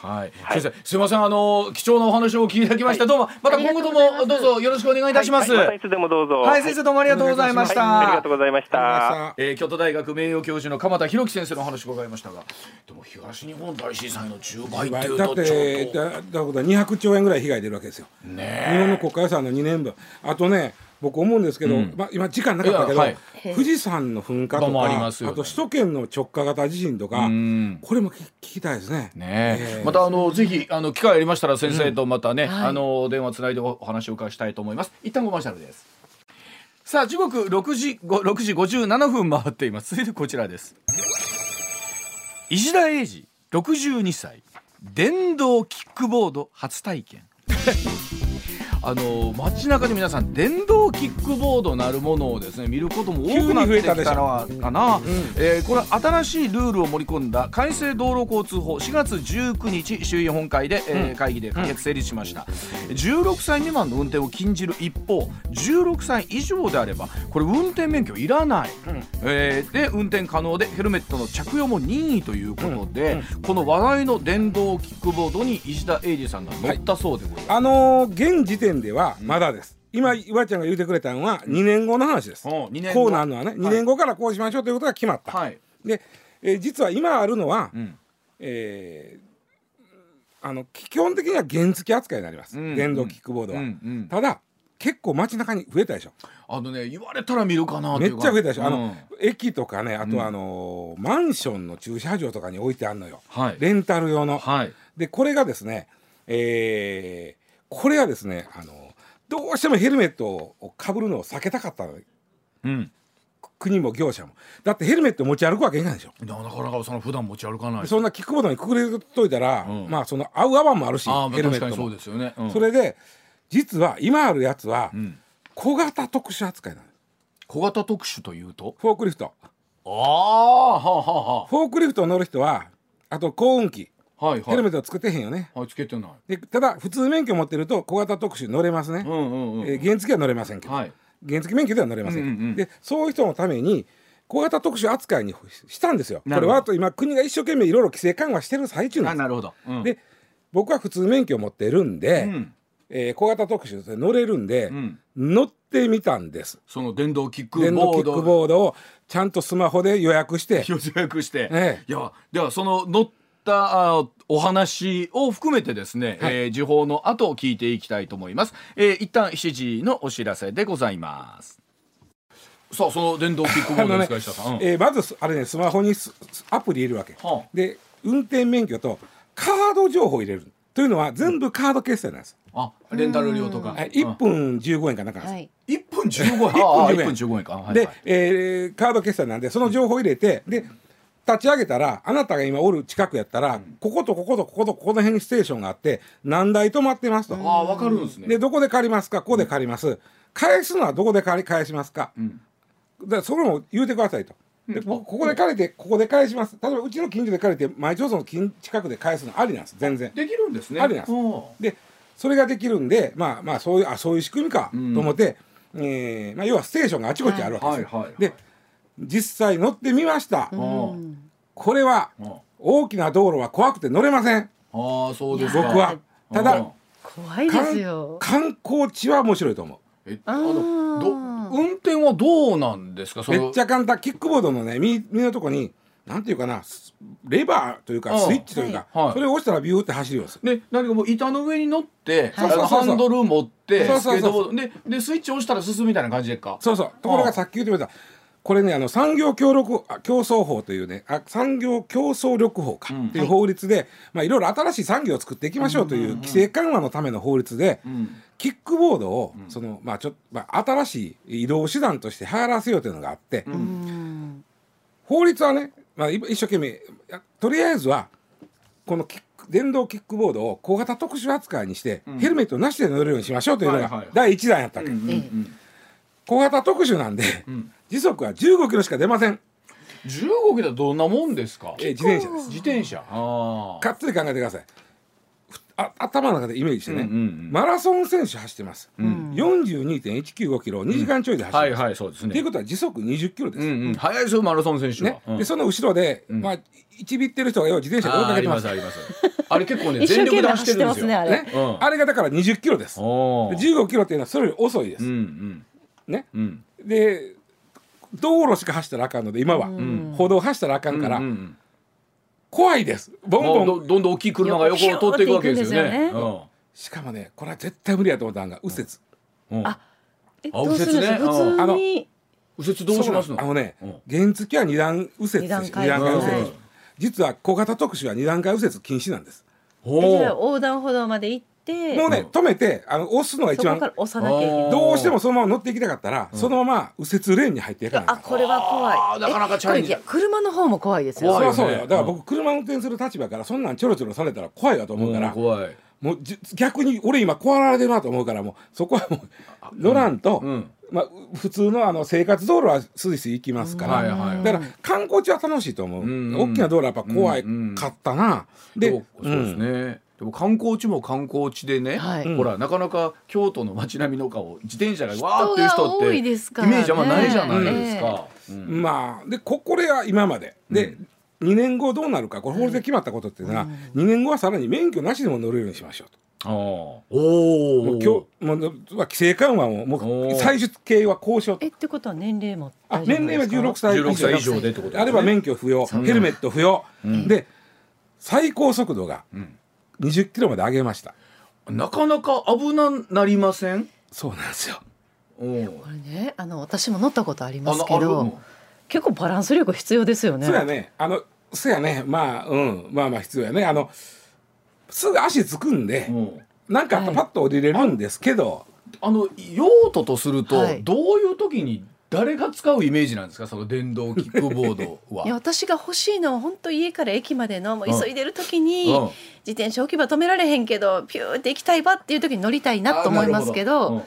[0.00, 5.52] はいはい、はい先生すみませんあの貴重なお話をお聞きいただきまして、どうもまた今後ともどうぞよろしくお願いいたします。
[5.52, 6.44] はいはいまたいつでもどうぞ。
[6.62, 7.82] 先生どうもありがとうございました。
[7.82, 8.78] はいありがとうございました。
[8.78, 12.44] さえー、京都大学名誉教授の鎌田博樹先生のお話を伺いましたが
[12.86, 18.06] でも東日本大震災の10倍っていうだっとちょてっとだだから200兆円ぐらい被害出るわけですよ。
[18.24, 21.94] ね日本の国家予算の2年分あとね僕思うんですけど、うん。
[21.96, 25.36] まあ、今時間なかったけど、富士山の噴火とどうもありかあ,、ますよね。
[25.36, 27.78] と首都圏の直下型地震とかうん。
[27.80, 29.10] これも聞聞きたいですね。
[29.14, 29.78] ねえ。
[29.80, 32.66] えまたあのぜひあの機会ありましたら先生とまたね、はい。
[32.68, 34.92] あの電話つないでお話を伺いしたいと思います。
[35.02, 35.86] 一旦コマーシャルです。
[36.84, 39.94] さあ時刻6時ご6時57分回っています。
[39.94, 40.74] 続いてこちらです。
[42.50, 44.42] 石田英二62歳。
[44.82, 47.22] 電動キックボード初体験
[48.82, 55.00] あの街中で皆さん電動キックボードなるものをですね見ることも多くなってきたのはかな、
[55.36, 62.42] えーこれ新しいルールを盛り込んだ改正道路交通法4月19日衆議院本会で、えー会議で可決成立しました、
[62.90, 68.70] 16歳未満の運転を禁じる一方16歳以上であればこれ運転免許いらない、
[69.22, 79.76] えーで運転可能でヘルメットの着用も任意ということで、この話題の電動キックボードに石田英二さんが乗ったそうでございます、あのー現時点ではまだです。
[79.92, 82.44] 今岩ちゃんが言ってくれたのは2年後の話です。
[82.44, 85.32] こうなるのはね2年後からこうしましょうということが決まった。
[85.32, 86.02] はい、で、
[86.42, 87.98] えー実は今あるのは、うん。
[88.38, 89.28] えー
[90.40, 92.76] あの基本的には原付扱いになります、うん。
[92.76, 93.80] 電動キックボードは、うん。
[93.84, 94.08] うん。
[94.08, 94.40] ただ
[94.78, 96.12] 結構街中に増えたでしょ。
[96.46, 98.72] あのね言われたら見るかなめっちゃ増えたでしょ、あうん。
[98.74, 103.56] の駅とかねあとはあのーマンションの駐車場とかに置いてあるのよ、はい。
[103.58, 104.72] レンタル用の、はい。
[104.96, 105.88] でこれがですね
[106.28, 107.37] えー
[107.68, 108.72] これはですねあの
[109.28, 111.94] どうしてもヘルメットをかぶるのを避けたかったの。
[112.64, 112.90] うん。
[113.58, 114.34] 国も業者も。
[114.62, 116.12] だってヘルメット持ち歩くわけいかないでしょ。
[116.24, 117.86] なかなかその普段持ち歩かない。
[117.86, 119.86] そんなキックボードにくくれといたら、うん。
[119.88, 121.70] まあその合う合わんもあるしヘルメットも。
[121.70, 122.50] 確かにそうですよね、うん。
[122.52, 122.96] それで
[123.50, 125.18] 実は今あるやつはうん。
[125.54, 126.86] 小型特殊扱いなの。
[127.48, 128.76] 小型特殊というと？
[128.78, 129.32] フォークリフト。
[129.84, 132.66] ああはあはフォークリフト乗る人は
[133.10, 133.90] あと幸運機。
[133.90, 134.42] あはいはい。
[134.42, 135.50] ヘルメットをつけてへんよね。
[135.54, 136.10] はいつけてない。
[136.28, 140.92] でただ普通免許持ってると小型特殊乗れますね、うんうんうん、えー原付は乗れませんけど、はい。
[141.26, 142.54] 原付免許では乗れません,、うんうんうん。
[142.56, 143.86] でそういう人のために
[144.26, 145.34] 小型特殊扱いに
[145.68, 146.20] したんですよ。
[146.20, 146.46] こなるほど。
[146.48, 149.20] れはあと今国が一生懸命いろいろ規制緩和してる最中なんです。
[149.20, 149.98] あなるほど、うん、で
[150.52, 152.54] 僕は普通免許を持ってるんで、うん。
[152.90, 154.98] えー小型特殊で乗れるんで、うん。
[155.16, 156.58] 乗ってみたんです。
[156.66, 160.64] その電動キック電動キックボードボードをちゃんとスマホで予約して。
[160.68, 161.84] 予約して、ええ。
[161.86, 163.10] いやではその乗っ
[163.48, 166.34] たあお話を含めてですね、はい。
[166.34, 171.60] えー時報の後聞いていきたいと思います、えー、一旦7時のお知らせでございます。
[172.72, 174.62] さあその電動キックボードですか、石田さん、うん。
[174.62, 176.12] えーまずあれねスマホにス
[176.50, 177.48] アプリ入れるわけ、はあ。
[177.54, 178.98] で運転免許と
[179.34, 180.46] カード情報を入れる。
[180.74, 185.50] というのは全部カード決済なんです、あレンタル料とか、はい、1分15円かなんかなんです、はい。
[185.66, 186.38] 1分15円？
[186.38, 187.96] 分ああ15 1円分15円か、はいで、はい。
[188.04, 190.64] えーカード決済なんでその情報を入れてで
[191.30, 198.28] 立ち上げたらあなたが今おる近くやったら、こことこことこことこの辺にステーションがあって何台止まってますと、ああ分かるんですね。
[198.28, 199.20] でどこで借りますか？
[199.20, 199.98] ここで借ります、
[200.32, 202.40] 返すのはどこで借り返しますか、ん。
[203.06, 204.34] だそれも言うてくださいと。
[204.68, 206.56] でこここで借りてここで返します。
[206.62, 209.76] 例えばうちの近所で借りて毎町村の近近くで返すのありなんです。
[209.78, 210.12] 全然。
[210.14, 210.80] できるんですね。
[210.80, 211.12] ありなんです。
[211.12, 211.76] おで
[212.16, 215.36] それができるんでまあまあそういうあそういう仕組みかとん思って、
[215.76, 218.20] えーまあ、要はステーションがあちこちあるわけですよ、はいはいはい。
[218.20, 218.34] で
[218.98, 220.96] 実際乗ってみました、お
[221.54, 222.10] これは
[222.58, 224.50] お大きな道路は怖くて乗れません。
[224.72, 225.62] ああそうですか。
[225.62, 225.96] 僕は。
[226.32, 226.66] ただ
[227.02, 228.18] 怖いですよ。
[228.20, 229.78] 観光地は面白いと思う。
[230.10, 231.00] えああのー。
[231.00, 233.22] ど運転はどうなんですか？
[233.28, 235.72] めっちゃ簡単キックボードのね右右のとこに
[236.04, 236.94] なんていうかなス
[237.26, 238.20] レバーというかうん。
[238.20, 239.04] スイッチというか、はい。
[239.06, 239.14] はい。
[239.14, 240.40] それを押したらビューって走るようです。
[240.42, 242.50] で何かもう板の上に乗って、はい。
[242.50, 246.58] ハンドル持ってそうそうそうスケートボードででスイッチ押したら進むみたいな感じでっか？
[246.60, 246.90] そうそう。
[247.00, 247.90] ところがさっき言ってくれた
[248.48, 253.06] これねあの産業協力あ競争法というねあ産業競争力法か、うん。
[253.08, 264.44] っていう法律で、まあ、いろいろ新しい産業を作っていきましょうという規制緩和のための法律で、うんキックボードを、そのまあちょまあ、新しい移動手段として流行らせようというのがあって、うん。
[265.06, 268.06] 法律はね、まあ、い一生懸命やとりあえずは
[268.86, 274.06] このキック電動キックボードを小型特殊扱いにして、ヘルメットなしで乗れるようにしましょうというのはいはいはい。
[274.06, 275.58] が第一弾やったわけ、うんうんうん。
[276.28, 279.38] 小型特殊なんで、ん時速は15キロしか出ません。
[280.06, 281.74] 15キロどんなもんですか？
[281.78, 282.48] えー自転車です。
[282.48, 283.02] 自転車。
[283.10, 284.64] あかっつり考えてください。
[285.50, 287.16] ふあ頭の中でイメージしてね、うんうんう
[287.48, 289.32] んマラソン選手走ってます、ん。
[289.34, 292.28] 42.195キロを2時間ちょいで走あはいってます、はいそうですね。
[292.30, 293.94] っていうことは時速20キロです、うんうん。
[293.94, 295.10] 速いですよマラソン選手は。
[295.10, 295.20] ね。
[295.26, 295.38] うん。
[295.38, 296.58] でその後ろで、まあ
[296.98, 298.98] 一ビってる人がよう自転車で追いかけてまますすあります。
[299.48, 301.76] あれ結構ね 全力で走走っててますねるんですよあれ、ね。
[301.78, 301.84] うん。
[301.84, 302.96] あれがだから20キロです。
[302.96, 303.56] でおー。
[303.56, 305.66] 15キロっていうのはそれより遅いです、うんうん。
[306.08, 306.26] ね。
[306.34, 306.64] うん。
[306.84, 307.36] で
[308.14, 310.14] 道路しか走ったらあかんので今は、ん。
[310.16, 311.56] 歩道走ったらあかんから、うんうん
[312.50, 313.12] 怖いです。
[313.26, 316.06] ボンボンどどんどん大きい車が横を通っていくわけですよね。
[316.14, 318.88] 横しかもねこれは絶対無理やと思ったのが右折、
[319.50, 319.58] うん。
[319.58, 319.78] うんあ
[320.42, 321.18] 右折ね。
[321.18, 322.08] 普通に。
[322.56, 323.38] 右折どうしますの？
[323.38, 323.94] あのね、うん。
[324.10, 325.84] 原付は二段右折二段階。
[325.84, 326.52] 二段階右折、はい
[326.96, 329.44] 実は小型特殊は二段階右折禁止なんです。
[329.84, 331.96] 横断歩道まで行って。
[331.96, 333.74] もうね、止めてあの押すのが一番。
[333.76, 334.70] そこから押さなきゃいけない。
[334.70, 339.20] どうしてもそのまま乗っていきたかったら、そのまま右折レーンに入っていかないあこれは怖い。
[339.20, 341.38] なかなかチャレンジ車の方も怖いですよ。
[341.38, 345.76] そうそうよだから僕車運転する立場からそんなんちょろちょろされたら怖いわと思うから、うん怖い。
[346.00, 349.20] もうじ逆に俺今怖がられてるなと思うからもうそこはもう
[349.76, 350.70] 乗らんと、うん。
[350.90, 357.34] まあ、普通のあの生活道路はスイスイ行きますから、はいはいだから観光地は楽しいと思う、ん大きな道路はやっぱ怖
[357.74, 362.36] かったな、でそうそうですね、でも観光地も観光地でね、はい。
[362.36, 366.74] ほらなかなか京都の街並みの顔自転車がわーっていう人って人が多いですからね。
[366.74, 368.24] イメージあんまないじゃないですか。
[368.50, 368.82] うん。
[368.82, 370.56] まあでここれは今まで。
[370.70, 370.96] で、
[371.40, 372.42] 2年後どうなるか。
[372.42, 376.18] これ法律で決まったことっていうのは、2年後はさらに免許なしでも乗れるようにしましょうと。
[376.44, 378.08] あーおもおう今日
[378.44, 381.64] もう規制緩和ももう最終形は交渉と。
[381.64, 385.02] えってことは年齢もあ年齢は16ですか歳16歳以上でってことね。
[385.02, 386.84] あれば免許不要、ヘルメット不要、
[387.26, 387.46] で
[388.20, 389.24] 最高速度が
[390.00, 391.14] 20キロまで上げました、
[391.68, 393.88] なかなか危ななりません？
[394.12, 394.80] そうなんですよ。
[395.40, 395.46] う。
[395.46, 398.38] んこれねあの私も乗ったことありあますけど
[398.88, 400.46] 結構バランス力必要ですよね。
[400.46, 400.92] そうやね。
[400.98, 401.22] あの
[401.52, 402.02] そうやね。
[402.06, 402.88] まあうん。
[402.90, 403.64] まあまあ必要やね。
[403.64, 403.90] あの
[404.90, 406.12] すぐ足つくんで、う。
[406.12, 408.66] んなんかあったらパッと降りれるんですけど、
[409.00, 410.82] あの用途とすると、はい。
[410.82, 413.46] どういう時に誰が使うイメージなんですか？
[413.46, 415.24] その電動キックボードは。
[415.26, 419.10] いや私が欲しいのは本当家から駅までのもう急いでる時に、うん
[419.48, 424.02] 自転車置き場止められへんけどピューって行きたいわっていう時に乗りたいなと思いますけどうん。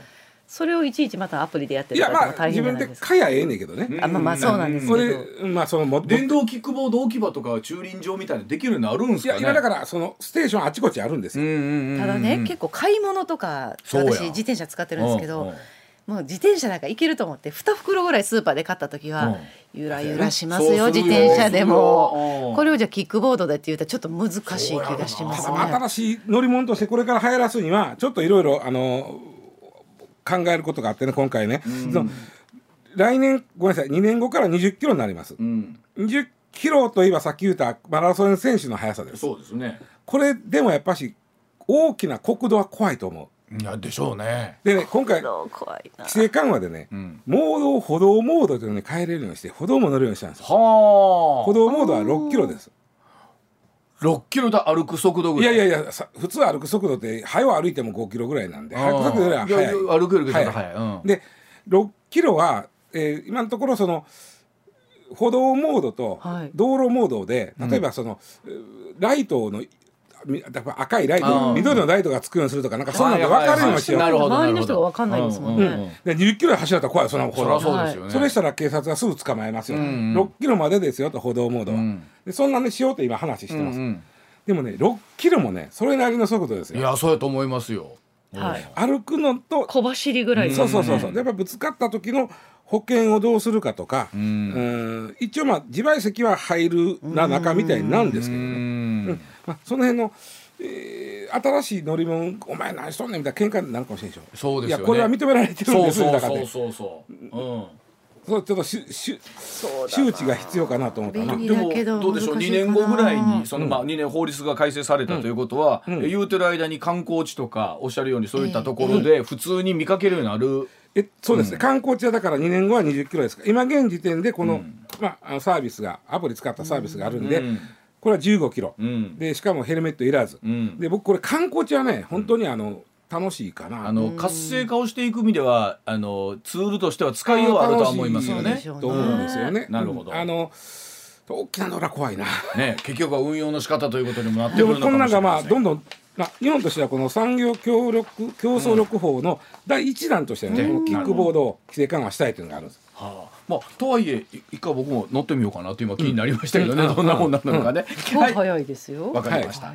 [0.47, 3.05] それをいちいちまたアプリでやっていやるから大まあ自分変じゃないですか。
[3.05, 5.45] で買やええねんけどね、あまあまあそうなんですそけど。
[5.45, 9.39] れまあそのも電動キックボード置き場とか駐輪場みたいなのできるのあるんですかね。
[9.39, 15.55] いや今だからそのステーションあちこちあるんですよ、ただね結構買い物とか私自転車使ってるんですけど、うんうん
[16.07, 19.35] もう自転車なんか行けると思って2袋ぐらいスーパーで買った時は、うん。
[19.73, 22.49] ゆらゆらしますよ自転車でも。
[22.49, 22.55] うん。
[22.55, 25.57] これをじゃあキックボードでって言うとちょっと難しい気がしますね。
[25.57, 29.21] 新しい乗り物としてこれから流行らすにはちょっといろいろあの
[30.25, 32.09] 考えることがあってね今回ね、その
[32.95, 35.79] 来年ごめんなさい2年後から20キロになります、うん。
[35.97, 39.17] 20キロといえばさっき言ったマラソン選手の速さです。
[39.17, 39.79] そうですね。
[40.05, 41.15] これでもやっぱし
[41.67, 43.29] 大きな国土は怖いと思
[43.59, 44.59] いやでしょうね。
[44.63, 47.21] うでね今回規制緩和でね、ん。
[47.25, 50.45] モードを歩道モードというのに変えれるようにして歩道も乗るようにしたんですよ。
[50.45, 52.71] は歩道モードは6キロです。
[53.99, 55.57] 六キロで歩く速度ぐいらい。
[55.57, 59.73] やいやいやさ普通歩く速度って早う歩いても5キロぐらいなんで歩く速度よりは速い。
[59.99, 60.73] 歩くよりは速早い。
[60.73, 61.01] うん。
[61.05, 61.21] で
[61.67, 64.05] 6キロは、えー今のところその
[65.13, 66.51] 歩道モードとはい。
[66.55, 68.61] 道路モードで、例えばその、えー
[68.99, 69.63] ライトの
[70.77, 75.99] 赤いライうトん緑のライトがつくようにするとかなんかそんなので分かるようにしよう、周りの人が分かんないですもんね。
[76.03, 78.11] で20キロで走られたら怖いそんなそりゃそうですよね。
[78.11, 80.17] それしたら警察はすぐ捕まえますよ、うんうん。
[80.17, 82.03] 6キロまでですよと歩道モードは、うん。
[82.25, 84.03] でそんなにしようと今話してます、うんうん。
[84.45, 86.79] でもね6キロもねそれなりの速度ですよ。
[86.79, 87.97] いやそうやと思いますよ。
[88.33, 88.71] はい。
[88.75, 91.15] 歩くのと小走りぐらいですそうそうそうそう。
[91.15, 92.29] やっぱぶつかった時の
[92.63, 94.17] 保険をどうするかとか、ん。
[94.17, 95.15] うん。
[95.19, 98.41] 一応まあ自賠責は入るな中みたいなんですけど
[99.03, 99.21] うね、ん。
[99.45, 100.11] まあ、その辺の、
[100.59, 104.21] えー新しい乗り物お前何しとんねんみたいな喧嘩になるかもしれんでしょ。
[104.35, 104.81] そうですよね。
[104.81, 107.37] いやこれは認められてるんですそうそうそうそうそう。
[107.37, 107.65] うん。
[108.27, 112.65] そうちょっとししそうだ周知が必要かなと思ったな便利でもだけどどうでしょう？2難しいかな。
[112.65, 123.43] 年後ぐらいにそのまあ2年法律が改正されたということは、え言うてる間に観光地とかおっしゃるようにそういったところで普通に見かけるようになる、えそうですね、観光地はだから2年後は20キロですか。
[123.43, 124.61] ら今現時点でこの,、
[124.99, 127.59] まあ、あのサービスがアプリ使ったサービスがあるんで、うん
[128.01, 138.61] これは15キロ、んでしかもヘルメットいらず、んで僕これ観光地はね本当にあの楽しいかなあの活性化をしていく意味ではあのツールとしては使いようはあるとは思いますよね。
[138.79, 139.67] と思うんですよね。
[139.69, 140.51] なるほどあの
[141.29, 142.25] 大きなのは怖いな。
[142.57, 145.47] ね結局は運用の仕方ということにもなってでくるのかもしれもこんなんがまません。
[145.47, 145.83] あどんどん
[146.17, 152.90] まあ、日本としてはこの産業協力競争力法の第一弾としてね、このキックボードを規制緩和したいというのがあるんです。
[153.01, 157.85] はあ、まあとはいえい一回僕も乗ってみようかなと今気になりましたけどね、どんなもんなのかね。
[158.11, 159.11] 今日早いですよ。
[159.11, 159.73] わかりました。